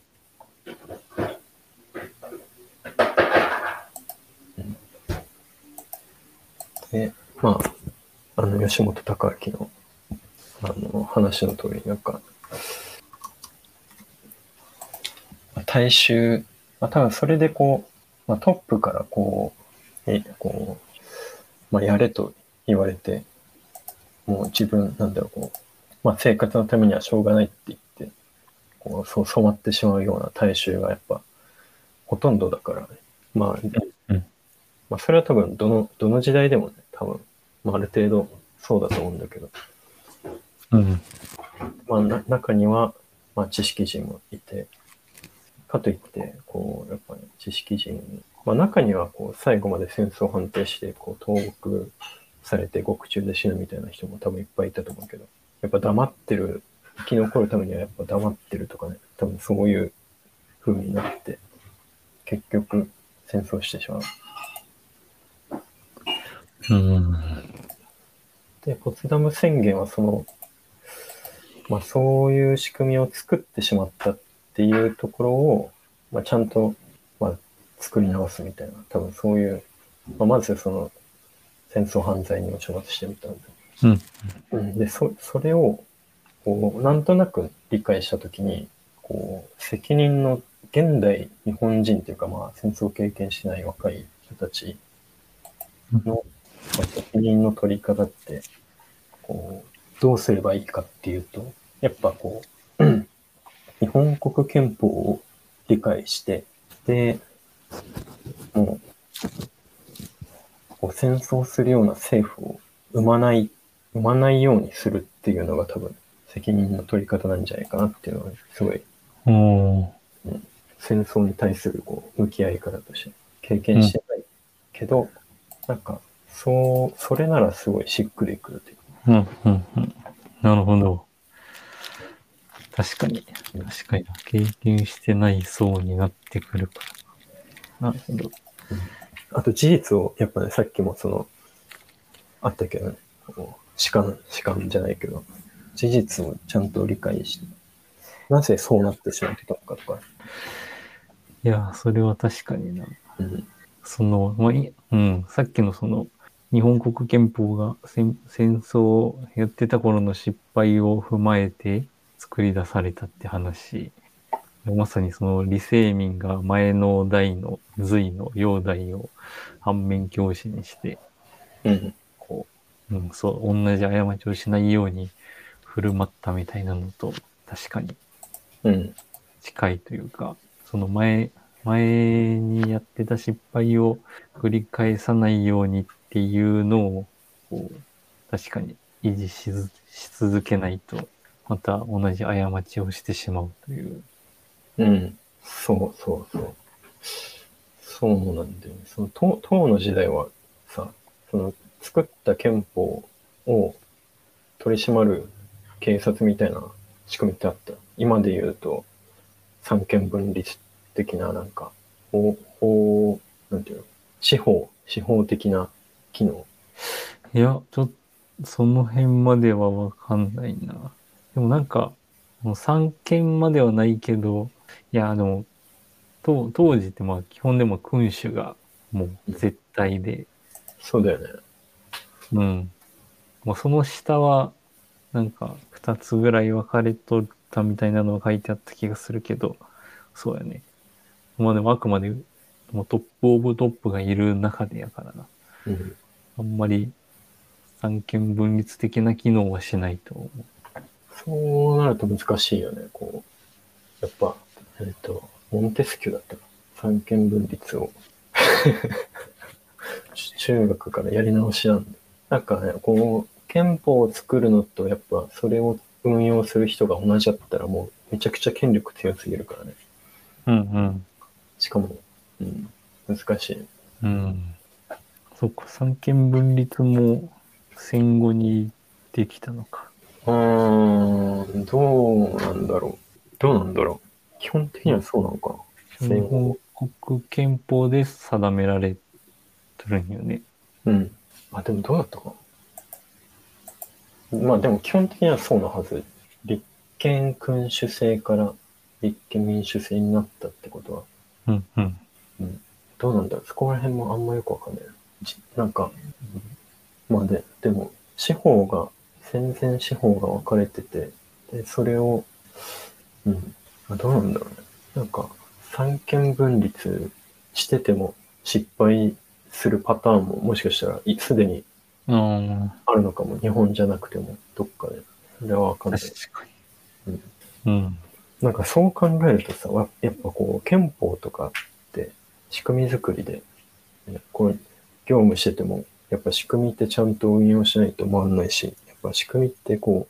[6.90, 7.58] で、ま
[8.36, 9.70] あ、あの、吉本隆明の、
[10.62, 12.20] あの、話の通り、なんか、
[15.54, 16.44] まあ大衆、
[16.80, 19.52] まあ、多分それでこう、まあ、トップからこ
[20.06, 22.32] う、え、こう、まあ、やれと
[22.66, 23.22] 言われて、
[24.26, 25.58] もう自分、なんだろう、こう、
[26.02, 28.10] まあ、生活のためにはしょうがないって言って、
[28.78, 31.20] こう、そう染まってしまうような大衆がやっぱ、
[32.06, 32.86] ほとんどだからね。
[33.34, 33.58] まあ、
[34.08, 34.24] うん
[34.88, 37.20] まあ、それは多分、どの、どの時代でもね、多分、
[37.64, 39.48] まあ、ある程度、そうだと思うんだけど、
[40.72, 41.00] うん。
[41.86, 42.94] まあ、な中には、
[43.34, 44.66] まあ、知識人もいて、
[45.68, 51.92] かといって、こう、やっぱね、知識人、まあ、中には、こう、最後まで戦争を反対して、こう、投獄
[52.42, 55.26] されて獄中で死ぬみたいな人も多分いっぱいいたと思うけど、
[55.62, 56.62] やっぱ黙ってる、
[56.98, 59.92] 生き残るためにはやっぱ黙ってるとかね、多分そういう
[60.60, 61.38] 風になって、
[62.24, 62.90] 結局、
[63.26, 64.00] 戦争してしまう。
[66.70, 67.14] うん。
[68.64, 70.26] で、ポツダム宣言はその、
[71.70, 74.18] まあそういう仕組みを作ってしまったっ
[74.54, 75.70] ていうところを、
[76.10, 76.74] まあちゃんと、
[77.20, 77.34] まあ
[77.78, 79.62] 作り直すみたいな、多分そういう、
[80.18, 80.90] まあまずその、
[81.68, 83.38] 戦争犯罪にも処罰してみたんだ。
[83.84, 84.00] うん。
[84.50, 85.78] うん、で、そ、それを、
[86.44, 88.68] こう、なんとなく理解したときに、
[89.02, 94.76] こう、責任の、現代日本人っていうか、まあ戦争を経験しない若い人たち
[96.04, 96.24] の、
[96.76, 98.42] まあ責任の取り方って、
[99.22, 102.42] こう、どうすればいいかっていうと、やっぱこ
[102.78, 102.84] う、
[103.80, 105.22] 日本国憲法を
[105.68, 106.44] 理解して、
[106.86, 107.18] で、
[108.54, 108.80] も
[109.24, 109.28] う、
[110.68, 112.60] こう戦争するような政府を
[112.92, 113.50] 生まない、
[113.92, 115.94] 生まないようにするっていうのが多分
[116.28, 118.82] 責任の取り方なんじゃないかなっていうのは、すごい
[119.26, 120.00] おー
[120.78, 123.10] 戦争に対するこう向き合い方として
[123.42, 124.22] 経験してない
[124.72, 125.08] けど、
[125.66, 128.82] なんか、そう、それならすごいしっくりくるというか。
[129.06, 129.94] うんうんうん。
[130.42, 131.04] なるほど。
[132.82, 133.26] 確かに。
[133.68, 134.06] 確かに。
[134.24, 136.74] 経験してない層になってくるか
[137.80, 137.88] ら。
[137.88, 138.30] なるほど。
[139.32, 141.26] あと事実を、やっぱね、さっきもその、
[142.40, 142.96] あったけどね、
[143.76, 145.24] 主観、主観じゃないけど、
[145.74, 147.46] 事実をちゃんと理解して、
[148.30, 150.00] なぜそうなってしまったのかとか、
[151.42, 152.86] いや、それは確かにな。
[153.18, 153.46] うん、
[153.84, 156.06] その、まあ、いうん、さっきのその、
[156.52, 161.84] 日本国憲法が戦戦争をやってた頃の失敗を踏まえて
[162.20, 163.90] 作り出されたって話。
[164.66, 169.08] まさにその李世民が前の代の隋の煬帝を
[169.58, 170.98] 反面教師にして、
[171.64, 172.46] うん、こ
[172.90, 175.08] う、うん、そう、同じ過ちをしないように
[175.64, 177.14] 振る舞ったみたいなのと、
[177.46, 177.96] 確かに
[178.64, 178.94] うん、
[179.40, 181.30] 近いというか、その前、
[181.64, 181.82] 前
[182.38, 183.98] にやってた失敗を
[184.36, 187.06] 繰り返さないようにっていうのを、
[187.48, 187.80] こう、
[188.30, 189.50] 確かに維持し
[190.18, 191.08] 続けないと、
[191.50, 194.02] また同じ過ちをしてしまうという。
[194.78, 196.54] うん、そうそうそう。
[197.82, 198.80] そうなんだよね。
[198.86, 200.28] その唐唐の時代は
[200.68, 200.88] さ、
[201.28, 203.02] その作った憲法
[203.46, 203.74] を
[204.58, 205.28] 取り締まる
[205.80, 206.62] 警察みたいな
[207.08, 207.72] 仕組みってあった？
[207.96, 208.84] 今で言うと、
[209.62, 210.56] 三権分立
[210.94, 211.72] 的ななんか、
[212.12, 213.84] 法、法、なんていうの、
[214.20, 215.68] 司法、司法的な
[216.12, 216.46] 機能？
[217.34, 217.90] いや、ちょっ
[218.40, 220.92] と、その辺まではわかんないな。
[221.34, 221.92] でもなんか、
[222.42, 224.50] もう三権まではないけど、
[224.92, 225.44] いや、でも、
[226.22, 228.54] 当当時ってまあ基本でも君主が
[228.92, 230.26] もう絶対で、
[230.80, 231.26] そうだよね。
[232.32, 232.70] うん。
[233.44, 234.52] もうその下は、
[235.12, 239.56] なんか二つぐらい分かれとったみたいなのが書いてあった気がするけど、
[240.14, 240.62] そうやね。
[241.38, 242.10] まあでもあくまで
[242.72, 245.26] もうトップオブトップがいる中でやからな。
[245.66, 245.96] うん。
[246.38, 246.92] あんまり
[247.80, 250.44] 三権分立的な機能はしないと思う。
[251.24, 252.86] そうなると難しいよね。
[252.92, 253.24] こ
[254.02, 254.36] う、やっぱ、
[254.80, 256.42] えっ、と、モンテスキューだったか。
[256.76, 257.90] 三権分立を
[260.38, 261.90] 中学からやり直しなんで。
[262.30, 269.74] なんかね、こう、憲法を作るのと、やっぱそれを運用する人が同じだったらもうめちゃくちゃ権力強すぎるからね。
[270.46, 271.06] うんうん。
[271.58, 271.96] しかも、
[272.40, 272.70] うん、
[273.08, 273.66] 難しい。
[274.04, 274.54] うん。
[275.38, 277.30] そっか、三権分立も
[277.76, 278.70] 戦後に
[279.12, 279.89] できたのか。
[280.26, 282.98] うーん、どうなんだろ
[283.32, 283.36] う。
[283.38, 284.40] どうなんだろう。
[284.40, 285.54] 基本的にはそうなのか
[286.00, 286.08] な。
[286.08, 286.56] 日本
[287.04, 289.00] 国憲法で定められて
[289.86, 290.42] るんよね。
[290.84, 291.10] うん。
[291.52, 292.32] あ、でもどうだったか
[294.32, 294.38] な。
[294.38, 296.04] まあでも基本的にはそうなはず。
[296.44, 296.62] 立
[296.98, 298.52] 憲君主制から
[299.02, 301.02] 立憲民主制になったってことは、
[301.48, 301.98] うんうん。
[302.40, 302.60] うん、
[302.98, 303.46] どうなんだろう。
[303.46, 304.92] そこら辺もあんまよくわかんないな。
[305.22, 305.90] じなんか、
[306.34, 306.50] うん
[307.10, 308.88] まあで、でも、司法が、
[309.32, 311.10] 戦前司法が分かれてて、
[311.52, 312.24] で、それを、
[313.26, 313.54] うん、
[313.90, 314.56] あどうなんだろうね。
[314.94, 315.28] なんか、
[315.72, 317.10] 三権分立
[317.54, 318.14] してても
[318.44, 319.16] 失敗
[319.52, 321.64] するパターンももしかしたらいすでに
[322.08, 323.38] ああるのかも。
[323.38, 325.00] 日本じゃなくても、どっかで。
[325.38, 326.00] それはわかあ、んない。
[326.00, 326.44] 確か
[327.06, 327.20] うんに。
[327.66, 327.98] うん。
[328.42, 331.50] なんかそう考えるとさ、わやっぱこう、憲法とかっ
[331.92, 332.10] て
[332.50, 333.42] 仕組み作りで、
[334.08, 334.58] ねこう、
[335.06, 340.06] 業務してても、やっぱ仕組みってちゃんと運用しないと回んないし、ぱ仕組みってこ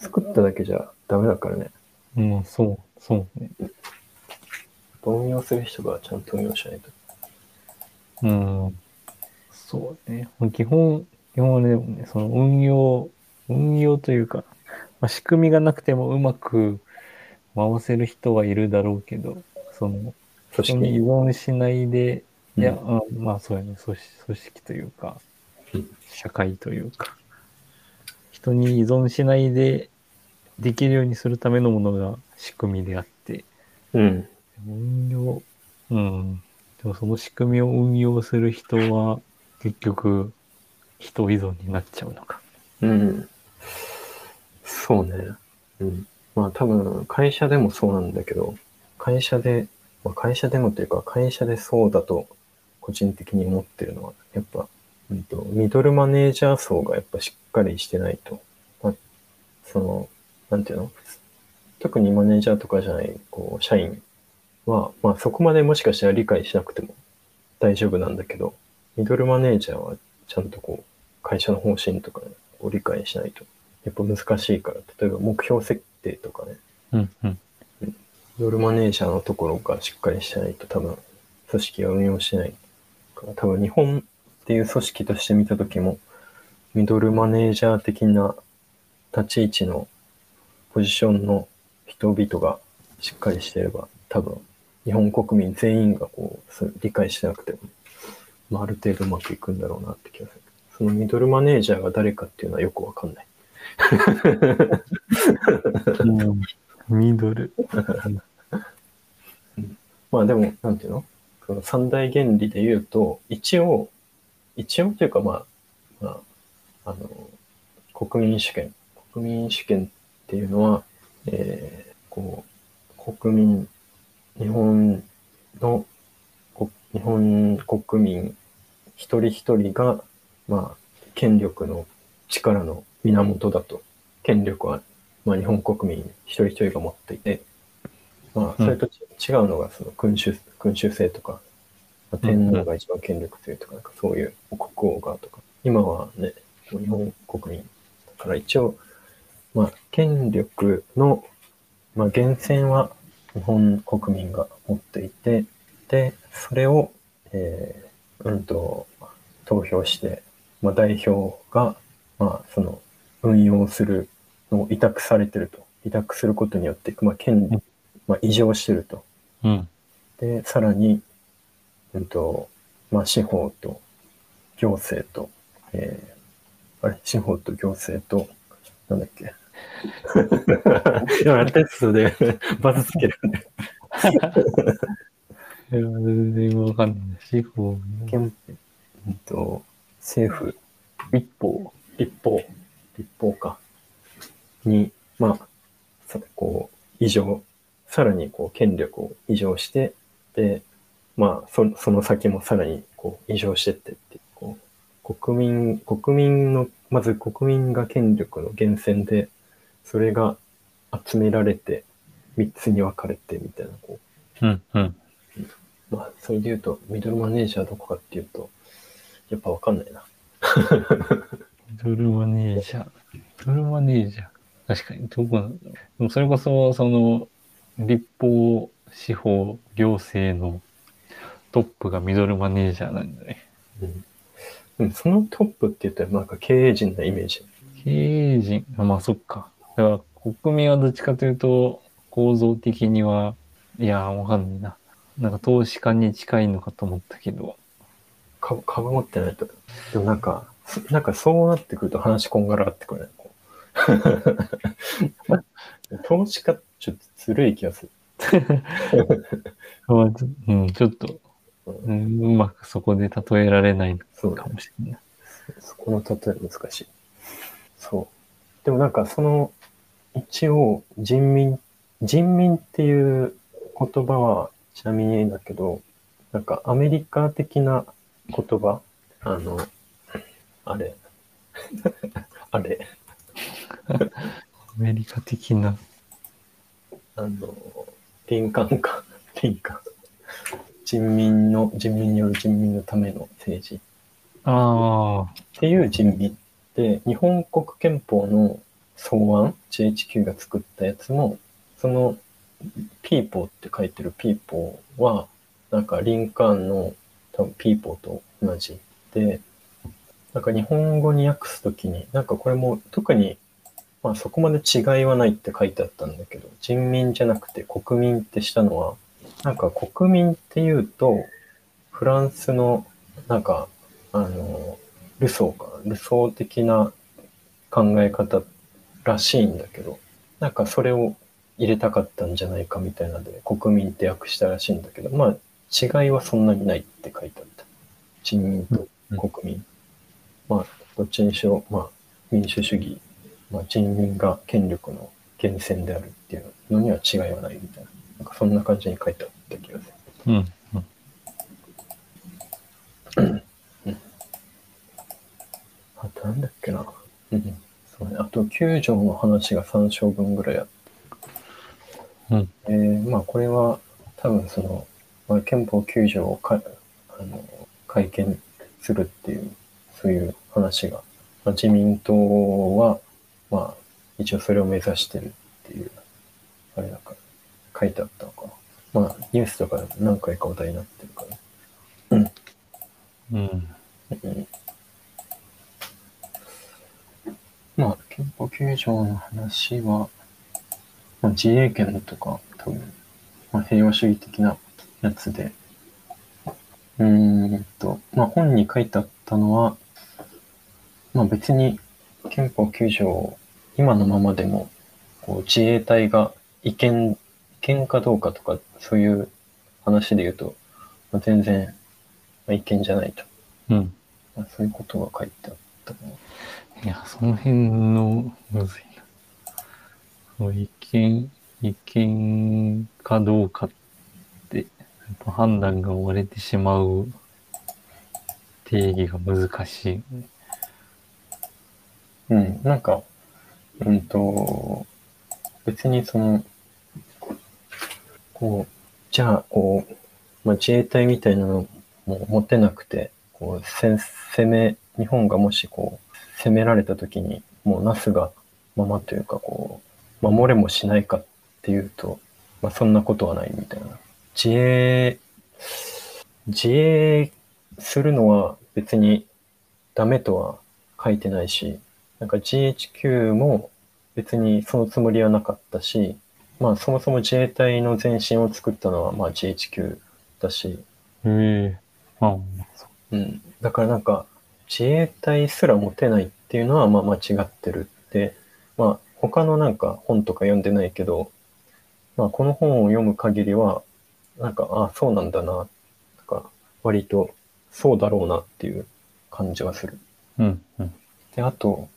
[0.00, 1.70] う、作っただけじゃダメだからね。
[2.16, 3.50] うん、そう、そうね。
[5.04, 6.90] 運用する人がちゃんと運用しないと。
[8.22, 8.78] うん。
[9.52, 10.28] そうね。
[10.52, 13.08] 基本、基本はね、その運用、
[13.48, 14.44] 運用というか、
[15.00, 16.80] まあ、仕組みがなくてもうまく
[17.54, 20.14] 回せる人はいるだろうけど、その、
[20.52, 21.30] 組人に依織。
[21.30, 22.24] 存しないで、
[22.56, 25.20] いや、うんうんまあそうやね、組織組織というか
[25.74, 27.16] うん、社会というか、
[28.36, 29.88] 人に依存しないで
[30.58, 33.44] できるようにするためのものが仕組みであって、
[33.94, 34.28] うん。
[34.68, 35.42] 運用、
[35.90, 36.42] うん。
[36.82, 39.20] でもその仕組みを運用する人は
[39.62, 40.32] 結局
[40.98, 42.40] 人依存になっちゃうのか。
[42.82, 43.28] うん。
[44.64, 45.14] そうね。
[45.80, 46.06] うん。
[46.34, 48.54] まあ多分会社でもそうなんだけど、
[48.98, 49.66] 会社で、
[50.04, 52.26] まあ、会社でもというか会社でそうだと
[52.82, 54.68] 個人的に思ってるのは、やっぱ、
[55.10, 58.40] うんと、ミドルマネージャー層がやっぱしっかりしてないと。
[58.82, 58.94] まあ、
[59.64, 60.08] その、
[60.50, 60.90] なんていうの？
[61.78, 64.02] 特にマネージャーとかじゃない、こう、社員
[64.64, 66.94] は、まあそこまでもしかしたら理解しなくても
[67.60, 68.54] 大丈夫なんだけど、
[68.96, 69.94] ミドルマネージャーは
[70.26, 70.84] ちゃんとこう、
[71.22, 72.28] 会社の方針とかね、
[72.60, 73.44] を理解しないと、
[73.84, 76.56] やっぱ難しいから、例えば目標設定とかね、
[76.92, 77.38] うんうん。
[77.82, 77.94] ミ
[78.40, 80.96] ドルマネージャーのところがしっかりしてないと多分、
[81.48, 82.54] 組織は運用しない
[83.14, 84.02] から、多分日本
[84.46, 85.98] っていう組織として見たときも、
[86.72, 88.36] ミドルマネージャー的な
[89.10, 89.88] 立ち位置の
[90.72, 91.48] ポジションの
[91.84, 92.60] 人々が
[93.00, 94.40] しっかりしてれば、多分、
[94.84, 97.58] 日本国民全員がこう、理解してなくても、
[98.48, 100.40] まあ、ある程度うまくいくんだろうなって気がする。
[100.78, 103.26] そのミドルマネージャーが誰かっていうのはよくわかんない。
[105.98, 107.52] うん、ミドル。
[110.12, 111.04] まあでも、なんていうの？
[111.48, 113.88] その三大原理で言うと、一応、
[114.56, 115.44] 一応というかまあ、
[116.00, 116.22] ま
[116.84, 117.10] あ、あの、
[117.92, 118.74] 国民主権。
[119.12, 119.88] 国民主権っ
[120.26, 120.82] ていうのは、
[121.26, 122.44] えー、こ
[122.98, 123.68] う、国民、
[124.38, 125.02] 日本
[125.60, 125.84] の、
[126.54, 128.36] こ日本国民
[128.96, 130.02] 一人一人が、
[130.48, 130.76] まあ、
[131.14, 131.86] 権力の
[132.28, 133.82] 力の源だと。
[134.22, 134.80] 権力は、
[135.24, 137.42] まあ、日本国民一人一人が持っていて、
[138.34, 141.45] まあ、それとち違うのが、その君主、君主制とか、まあ
[142.22, 146.32] 天皇が一番権力強いとか、なんかそういう国王がとか、今はね、
[146.70, 147.68] 日本国民
[148.18, 148.76] だから一応、
[149.54, 151.24] まあ、権力の、
[151.94, 152.90] まあ、源泉は
[153.34, 155.44] 日本国民が持っていて、
[155.88, 156.92] で、それを、
[157.32, 158.86] えー、うんと、
[159.44, 160.22] 投票して、
[160.62, 161.76] まあ、代表が、
[162.18, 162.80] まあ、その、
[163.22, 164.08] 運用する
[164.50, 165.64] のを委託されてると。
[165.84, 167.58] 委託することによって、まあ、権利、
[168.08, 169.04] まあ、異常してると。
[169.44, 169.68] うん。
[170.18, 171.00] で、さらに、
[171.96, 172.48] うんと、
[172.90, 173.80] まあ、司法と
[174.58, 175.30] 行政と、
[175.72, 178.28] えー、あれ、司法と行政と、
[178.88, 179.32] なんだっけ？
[181.22, 182.14] 今やったやつで
[182.60, 183.46] バズつけるね。
[185.72, 186.98] いや、全然わかんない。
[187.20, 187.78] 司法、
[188.08, 188.32] 憲
[189.06, 189.64] うんと、
[190.00, 190.54] 政府、
[191.12, 192.44] 立法、立法、
[192.98, 193.58] 立法か。
[194.64, 195.46] に、まあ、
[196.06, 197.42] さこう、異常、
[197.88, 199.94] さらにこう、権力を異常して、
[200.34, 200.62] で、
[201.16, 204.58] まあ、そその先もさらにこう、異常してってって、こ
[205.04, 209.28] う、国民、国民の、まず国民が権力の源泉で、
[209.84, 210.36] それが
[211.04, 211.84] 集められて、
[212.36, 213.98] 三つに分かれてみたいな、こ
[214.42, 214.82] うん、うん。
[214.82, 214.94] う、
[215.90, 218.50] まあ、それで言うと、ミドルマネージャーどこかっていうと、
[219.30, 220.04] やっぱ分かんないな。
[221.70, 222.86] ミドルマネージャー。
[223.14, 224.26] ミドルマネージャー。
[224.66, 225.74] 確かに、どこなんだろう。
[225.74, 227.28] でもそれこそ、その、
[227.78, 230.60] 立法、司法、行政の
[231.52, 233.46] トップがミドルマネージャーなんだね。
[233.82, 234.04] うん
[234.78, 237.42] うん、そのトップって言ったらなんか経営陣なイメージ。
[237.82, 239.48] 経営陣、あまあそっか。
[239.76, 240.00] だから
[240.42, 243.34] 国民はどっちかというと、構造的には、
[243.78, 244.76] いやー、わかんないな。
[245.18, 247.56] なんか投資家に近いのかと思ったけど、
[248.40, 249.48] 株株持ってないと。
[249.92, 253.08] でもなんか、そなんかそうなってくると話こんがらがってくるね。
[256.04, 257.90] 投資家ちょっとずるい気がする。
[260.48, 261.20] うん、ちょっと、
[261.66, 265.00] うん、うまくそこで例えられないそうだかもしれない。
[265.60, 266.86] そこの例え難しい。
[267.78, 268.64] そう。
[268.64, 269.52] でもなんかその、
[270.14, 271.58] 一応人民、
[272.02, 273.34] 人民っていう
[273.78, 275.80] 言葉はちなみにだけど、
[276.32, 277.84] なんかアメリカ的な
[278.28, 278.80] 言葉、
[279.20, 279.58] あの、
[280.64, 280.94] あれ、
[282.50, 282.86] あれ、
[283.88, 283.98] ア
[284.76, 285.76] メリカ的な、
[287.16, 287.54] あの、
[288.28, 289.80] 林間か、林間。
[290.86, 293.80] 人民の、人民による人民のための政治。
[294.44, 295.26] ああ、っ
[295.58, 296.38] ていう人民
[296.76, 298.60] で、日本国憲法の
[298.96, 301.38] 草案、GHQ が作ったやつも、
[301.76, 302.16] その、
[303.02, 305.26] ピーポーって書いてるピーポーは、
[305.72, 306.94] なんかリンカーンの
[307.32, 308.78] 多分ピーポーと同じ。
[309.12, 309.40] で、
[310.34, 313.38] なんか日本語に訳すときに、なんかこれも特に、
[314.04, 318.94] まあそこまで違いはないって書いてあったんだけど、人民じゃなくて国民ってしたのは、
[319.42, 321.24] なんか国民っていうと、
[321.90, 322.86] フランスの、
[323.28, 323.68] なんか、
[324.12, 324.78] あの、
[325.18, 326.92] ルソーかな、ルソー的な
[327.70, 328.42] 考え方
[329.04, 329.98] らしいんだけど、
[330.40, 331.14] なんかそれを
[331.58, 335.36] 入れたかったんじゃないかみたいなので、国民って訳したらしいんだけど、まあ
[335.72, 337.64] 違いはそんなにないって書いてあった。
[338.22, 338.86] 人民と
[339.28, 339.64] 国民。
[340.48, 341.86] まあ、どっちにしろ、まあ、
[342.30, 343.00] 民主主義、
[343.50, 345.10] まあ、人民が権力の
[345.42, 347.90] 源泉であるっていうのには違いはないみたいな。
[348.18, 349.92] なんかそんな感じに書いてあった気がする。
[350.26, 350.34] うん、
[353.86, 354.00] うん。
[355.98, 356.86] あとなんだっけな。
[357.32, 357.58] うん。
[357.98, 358.16] そうね。
[358.18, 360.70] あと9条の話が3章分ぐらいあって。
[362.30, 362.48] うん。
[362.66, 363.78] えー、まあこれは
[364.16, 364.86] 多分その、
[365.28, 366.60] まあ、憲法9条をか
[367.18, 367.44] あの
[367.86, 368.40] 改憲
[368.80, 369.50] するっていう、
[370.00, 370.98] そういう話が、
[371.44, 373.00] まあ、自民党は、
[373.50, 373.86] まあ
[374.18, 375.30] 一応それを目指してるっ
[375.64, 375.90] ていう、
[376.76, 377.16] あれだから、
[377.78, 378.46] 書いてあったのか
[378.94, 379.00] な。
[379.02, 381.24] まあニュースとか何回か話題になってるか
[382.10, 382.18] ら。
[382.18, 382.30] うん。
[383.32, 383.68] うん
[387.76, 390.08] まあ、憲法9条の話は、ま
[391.22, 392.92] まあ、自衛権とか多分、
[393.52, 394.56] まあ、平和主義的な
[395.02, 395.52] やつで、
[396.98, 399.76] うーんと、まあ、本に書いてあったのは、
[401.12, 401.78] まあ、別に
[402.30, 403.36] 憲法9条
[403.76, 404.70] 今のままでも
[405.20, 407.18] こう自衛隊が違憲
[407.66, 409.28] 違憲かどうかとかそういう
[409.84, 410.54] 話で言うと、
[411.10, 411.74] まあ、全然、
[412.46, 413.24] まあ、違憲じゃないと、
[413.70, 413.92] うん。
[414.36, 416.82] まあ、そういうことが書いてあったかな。
[416.84, 419.02] いや、その辺の、むずいな。
[420.38, 423.70] そう違憲、違憲かどうかっ
[424.48, 424.66] て、やっ
[425.18, 427.08] ぱ判断が割れてしまう
[428.62, 430.02] 定義が難しい。
[432.30, 433.02] うん、なんか、
[433.80, 434.86] うんと、
[435.64, 436.44] 別にその、
[438.38, 438.72] こう、
[439.10, 439.96] じゃあ、こう、
[440.44, 441.66] まあ、自衛隊みたいなの
[442.04, 443.96] も持てなくて、こう、せ
[444.36, 448.30] 攻め、日本がもしこう、攻められた時に、もうなすが
[448.76, 449.80] ままというか、こ
[450.22, 451.24] う、守れもしないかっ
[451.62, 452.20] ていうと、
[452.60, 453.86] まあ、そんなことはないみたいな。
[454.34, 455.18] 自衛、
[456.46, 457.32] 自衛
[457.78, 459.26] するのは別に
[459.94, 460.58] ダメとは
[461.02, 461.80] 書いてないし、
[462.18, 463.70] なんか GHQ も
[464.14, 466.18] 別にそのつもりはなかったし、
[466.60, 469.98] まあそもそも自衛隊の前身を作ったのはまあ GHQ
[470.40, 470.78] だし、
[471.24, 471.78] へえ。
[472.20, 472.36] あ
[472.74, 473.42] そうん。
[473.60, 474.26] だからなんか
[474.68, 478.34] 自衛隊すら持てないっていうのはまあ間違ってるって、
[478.76, 481.30] まあ他のなんか本とか読んでないけど、
[482.16, 483.82] まあこの本を読む限りは、
[484.38, 485.66] なんか、あそうなんだな、なん
[486.26, 486.50] か
[486.82, 487.34] 割と
[487.70, 488.86] そうだろうなっていう
[489.30, 489.98] 感じがする。
[490.38, 490.42] う。
[490.44, 490.94] うん、うん。
[491.34, 491.88] で、あと、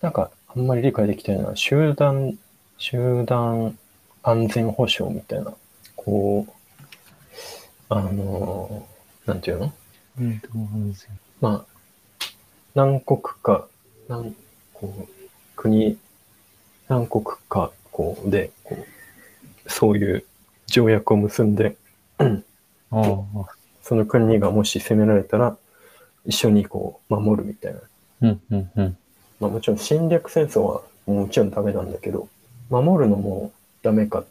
[0.00, 2.38] なんか、あんまり理解できてないのは、集団、
[2.86, 3.78] 集団
[4.22, 5.54] 安全保障みたいな、
[5.96, 6.52] こう、
[7.88, 9.72] あのーなんていうの？
[10.18, 10.42] 安
[10.92, 11.08] 全
[11.40, 12.26] まあ、
[12.74, 13.66] 何国か、
[14.06, 14.36] 何、
[14.74, 15.08] こう、
[15.56, 15.96] 国、
[16.86, 18.84] 何国か、こう、で、こう、
[19.66, 20.24] そういう
[20.66, 21.78] 条約を結んで、
[23.82, 25.56] その国がもし攻められたら、
[26.26, 27.80] 一緒にこう、守るみたいな。
[28.20, 28.96] うん、うん、うん。
[29.40, 32.28] まあもちろん侵略戦争はもちろんダメなんだけど、
[32.70, 33.52] 守るのも
[33.82, 34.24] ダメか、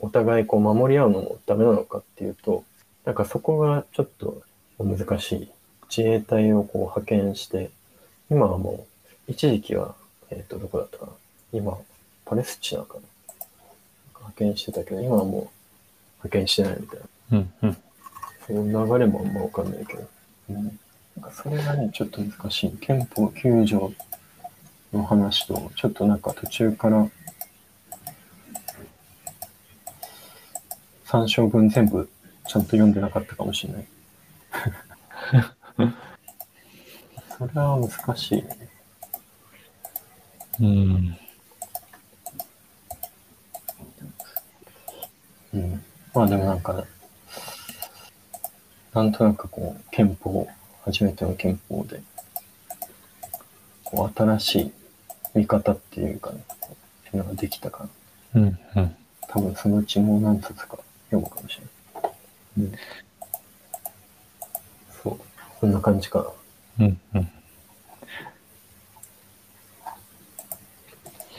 [0.00, 2.64] お互いこう守り合うのもダメなのかっていうと、
[3.04, 4.42] なんかそこがちょっと
[4.78, 5.48] 難しい。
[5.94, 7.70] 自衛隊をこう派遣して、
[8.30, 8.86] 今はも
[9.28, 9.94] う、一時期は、
[10.30, 11.12] えっ、と、どこだったかな？
[11.52, 11.76] 今、
[12.24, 13.00] パレスチナかな？
[14.14, 15.32] 派遣してたけど、今はもう
[16.24, 17.00] 派遣してないみたい
[17.30, 17.38] な。
[17.38, 17.76] うん、うん。
[18.46, 20.08] その流れもあんまわかんないけど。
[20.50, 20.64] うん。
[20.64, 22.70] なんかそれがね、ちょっと難しい。
[22.80, 23.92] 憲法9条
[24.94, 27.06] の話と、ちょっとなんか途中から、
[31.12, 32.08] 3章分全部
[32.48, 33.86] ちゃんと読んでなかったかもしれない。
[37.36, 38.68] それは難しいね。
[40.58, 41.18] うん。
[45.52, 45.84] うん。
[46.14, 46.82] まあでもなんか、
[48.94, 50.48] なんとなくこう、憲法、
[50.86, 52.02] 初めての憲法で、
[53.84, 54.72] こう新しい
[55.34, 57.86] 見方っていうかね、っていうのができたか
[58.34, 58.40] な。
[58.40, 58.96] うん、うん。
[59.28, 60.78] 多分そのうちもう何冊か
[61.12, 61.64] 読むかもしれ
[62.02, 62.12] ない。
[62.58, 62.72] うん。
[65.02, 65.20] そう。
[65.60, 66.26] こんな感じか
[66.78, 66.86] な。
[66.86, 67.20] うん、うん。
[67.20, 67.26] い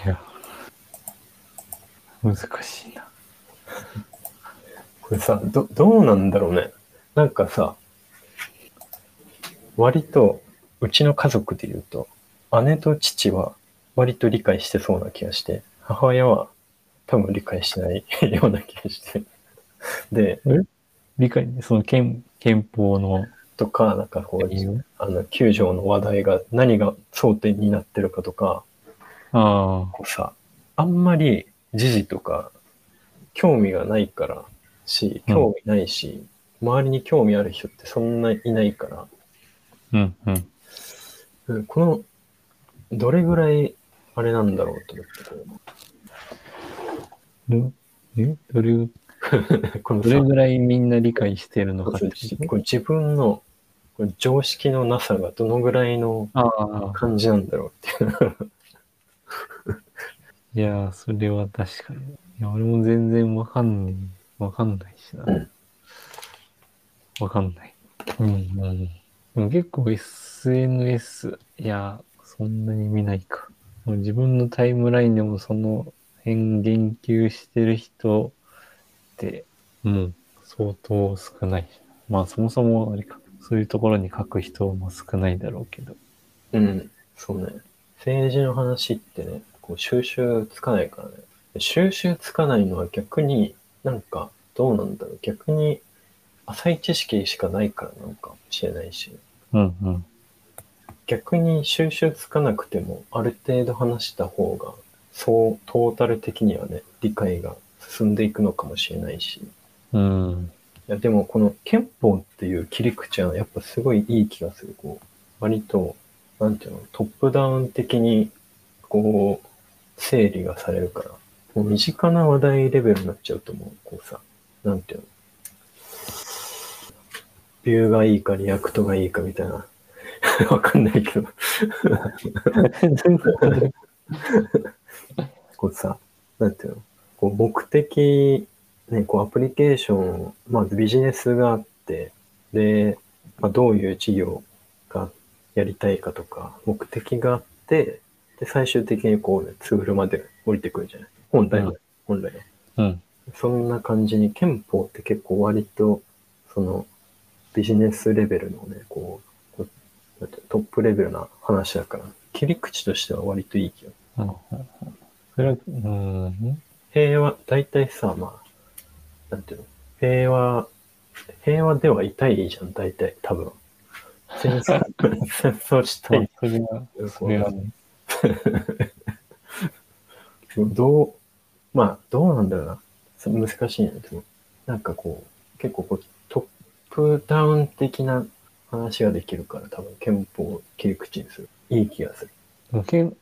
[0.06, 0.20] や、
[2.22, 3.08] 難しいな。
[5.02, 6.72] これさ、ど、どうなんだろうね。
[7.16, 7.76] なんかさ、
[9.76, 10.42] 割と、
[10.82, 12.08] うちの家族で言うと、
[12.64, 13.56] 姉と父は
[13.96, 16.48] 割と理解してそうな気がして、母親は
[17.08, 19.24] 多分理解しないような気がして。
[20.12, 20.42] で、
[21.18, 23.26] 理解、その憲、憲法の。
[23.56, 28.64] とか、なんかこう、あの、9条の話題が何が争点になってるかとか、
[29.32, 30.34] あこうさ、
[30.76, 32.52] あんまり時事とか
[33.34, 34.46] 興味がないから
[34.86, 35.36] し、うん。
[35.36, 36.26] 興味ないし、
[36.62, 39.08] 周りに興味ある人ってそんないないから、あ、
[39.94, 40.48] うん、うん。
[41.48, 42.02] うんこの、
[42.92, 43.76] どれぐらい
[44.16, 45.24] あれなんだろうと思って。
[45.24, 45.54] こ
[47.50, 47.72] ど
[48.18, 48.36] え？
[48.54, 48.90] どれ、う、
[49.84, 53.42] このどされぐらいみんな理解してるのかってこれ自分の
[54.18, 56.30] 常識のなさがどのぐらいの
[56.94, 58.50] 感じなんだろうっていう。
[60.56, 62.00] いやー、それは確かに。
[62.00, 62.04] い
[62.40, 63.96] や、俺も全然わかんない。
[64.40, 65.24] わかんないしな。
[65.26, 65.50] うん
[67.20, 67.76] わかんない。
[68.20, 68.30] うん、う
[68.74, 68.86] ん。
[68.86, 68.90] で
[69.36, 73.48] も結構 SNS、いや、そんなに見ないか。
[73.86, 78.32] もう自分のタイムラインでもその辺言及してる人
[79.86, 80.14] う
[80.44, 81.70] 相当少ない。
[82.10, 83.20] まあそもそもあれか。
[83.42, 85.96] そういうところに書く人も少ないだろうけど。
[86.54, 87.48] うん、そうね。
[87.98, 91.16] 政治の話ってね、こう収集つかないからね。
[91.58, 95.20] 収集つかないのは逆になんかどうなんだろう。
[95.22, 95.82] 逆に
[96.46, 99.16] 浅い知識しかないからなのかもしれないし、
[99.54, 100.06] うんうん。
[101.06, 104.74] 逆に収集つかなくてもある程度話した方が、
[105.12, 107.56] そう、トータル的にはね、理解が
[107.90, 109.42] 進んでいくのかもしれないし。
[109.94, 110.52] うん。
[110.88, 114.76] いや、でもこの憲法っていう切り口はやっぱすごいいい気がする。
[114.78, 115.06] こう、
[115.40, 115.96] 割と、
[116.40, 118.30] なんていうの、トップダウン的に、
[118.82, 119.48] こう、
[119.98, 121.10] 整理がされるから、
[121.56, 123.72] もう身近な話題レベルになっちゃうと思う。
[123.84, 124.20] こうさ、
[124.64, 125.06] なんていうの。
[127.64, 129.66] Vue がいいか React がいいかみたいな。
[130.50, 131.28] わかんないけど。
[135.58, 135.98] こうさ、
[136.40, 136.84] なんていうの
[137.24, 138.46] こう目的、
[138.90, 142.12] ね、こうアプリケーション、まずビジネスがあって、
[142.52, 142.98] で、
[143.40, 144.44] まあ、どういう事業
[144.90, 145.10] が
[145.56, 148.02] やりたいかとか、目的があって、
[148.42, 151.76] で、最終的にこう、ね、ツールまで降りてくるじゃない本来は、うん
[152.08, 152.32] 本来は。
[152.76, 153.02] うん。
[153.36, 156.02] そんな感じに憲法って結構割と、
[156.54, 156.86] その、
[157.54, 159.22] ビジネスレベルのね、こ
[159.58, 159.66] う、
[160.50, 162.04] トップレベルな話だから、
[162.34, 163.86] 切り口としては割といい気
[164.18, 164.26] が。
[164.26, 164.34] うん
[165.36, 166.62] それは、うん。
[166.94, 169.66] 平和、大体さ、まあ、なんていうの？
[170.00, 170.68] 平和、
[171.44, 173.52] 平和ではいたいじゃん、大体、多分。
[174.40, 174.84] 戦争、
[175.26, 176.30] 戦争したい。
[176.40, 177.66] それは、それはね。
[180.76, 181.14] どう、
[181.74, 182.80] まあ、どうなんだろうな。
[183.18, 183.92] そ難しいね。
[183.92, 184.24] でも、
[184.68, 185.24] なんかこ
[185.56, 186.46] う、結構こう、トッ
[186.92, 188.26] プダウン的な
[188.70, 191.50] 話ができるから、多分憲法を切り口にする。
[191.70, 192.32] いい気がする。
[192.72, 193.16] でもけん、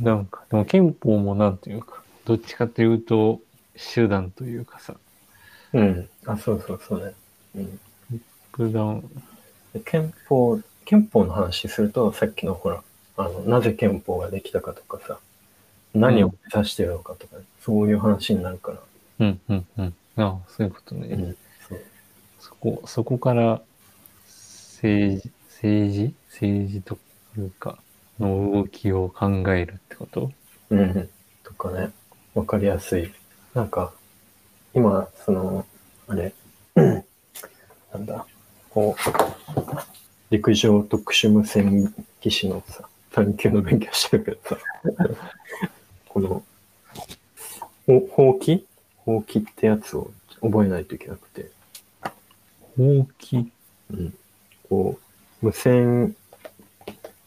[0.00, 0.26] うん。
[0.26, 0.44] か。
[0.50, 3.40] でも憲法もなんていうか、どっちかというと、
[3.94, 4.94] 手段というかさ、
[5.72, 6.08] うん。
[6.26, 7.14] あ、そうそうそうね。
[7.56, 8.72] うん。
[8.72, 9.02] ダウン。
[9.72, 12.82] で憲法、憲法の話すると、さっきのほら、
[13.16, 15.18] あの、なぜ憲法ができたかとかさ、
[15.94, 18.78] 何を目指してるのかとか、そういう話になるから。
[19.20, 19.94] うん、うん、うん。
[20.16, 21.08] ああ、そういうことね。
[21.08, 21.36] うん。
[21.68, 21.80] そう。
[22.40, 23.60] そこ、そこから、
[24.26, 26.14] 政治、政治？
[26.30, 26.98] 政治と
[27.36, 27.78] いうか、
[28.18, 30.32] の動きを考えるってこと？
[30.70, 31.08] うん。
[31.44, 31.90] とかね、
[32.34, 33.12] わかりやすい。
[33.54, 33.92] なんか、
[34.74, 35.66] 今、その、
[36.06, 36.32] あれ、
[36.74, 38.26] なんだ、
[38.70, 39.00] こう、
[40.30, 44.58] 陸上特殊無線技師のさ、探究の勉強してるけどさ、
[46.08, 46.42] この、
[47.86, 48.66] ほほうき？
[48.98, 50.10] ほうきってやつを
[50.42, 51.50] 覚えないといけなくて、
[52.76, 53.50] ほうき？
[53.90, 54.14] うん、
[54.68, 54.98] こ
[55.42, 56.14] う、無線、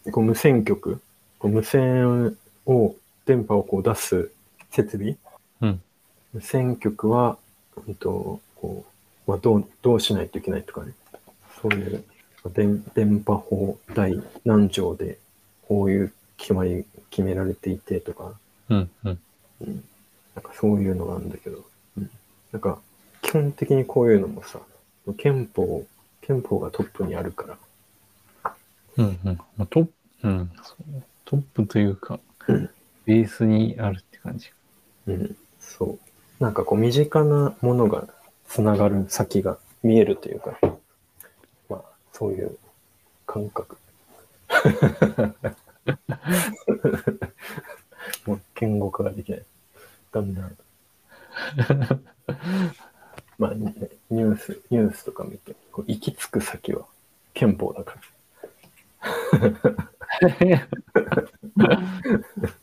[0.09, 1.01] こう無線局、
[1.37, 2.95] こう無線を、
[3.25, 4.31] 電波をこう出す
[4.71, 5.17] 設備、
[5.61, 5.81] うん。
[6.33, 7.37] 無線局は、
[7.87, 8.85] うんと、こ
[9.27, 10.93] う、まあ、どう、どうしないといけないとかね。
[11.61, 12.03] そういう、
[12.53, 15.19] 電電波法第何条で、
[15.67, 18.33] こういう決まり、決められていてとか、
[18.69, 19.19] うん、うん。
[19.61, 19.83] うん、
[20.35, 21.63] なんかそういうのがあるんだけど、
[21.97, 22.09] うん、
[22.51, 22.79] なんか、
[23.21, 24.59] 基本的にこういうのもさ、
[25.17, 25.85] 憲法、
[26.21, 27.57] 憲法がトップにあるから、
[28.97, 29.39] うん、うん。
[29.57, 29.91] まあ、トップ、
[30.23, 32.69] うん、そうねトップというか、うん
[33.05, 34.51] ベースにあるって感じ。
[35.07, 35.97] うん、そ
[36.39, 36.43] う。
[36.43, 38.07] なんかこう身近なものが
[38.47, 40.57] つながる先が見えるというか、
[41.69, 41.81] まあ、
[42.13, 42.57] そういう
[43.25, 43.77] 感覚。
[48.25, 49.45] もう言語化ができない。
[50.11, 50.57] だんだん。
[53.37, 53.73] まあ、ね
[54.09, 56.85] ニュース、ニュースとか見て、こう行き着く先は
[57.33, 58.01] 憲法だから。
[59.01, 59.75] 呵呵呵
[60.19, 61.27] 呵呵
[61.57, 62.60] 呵呵呵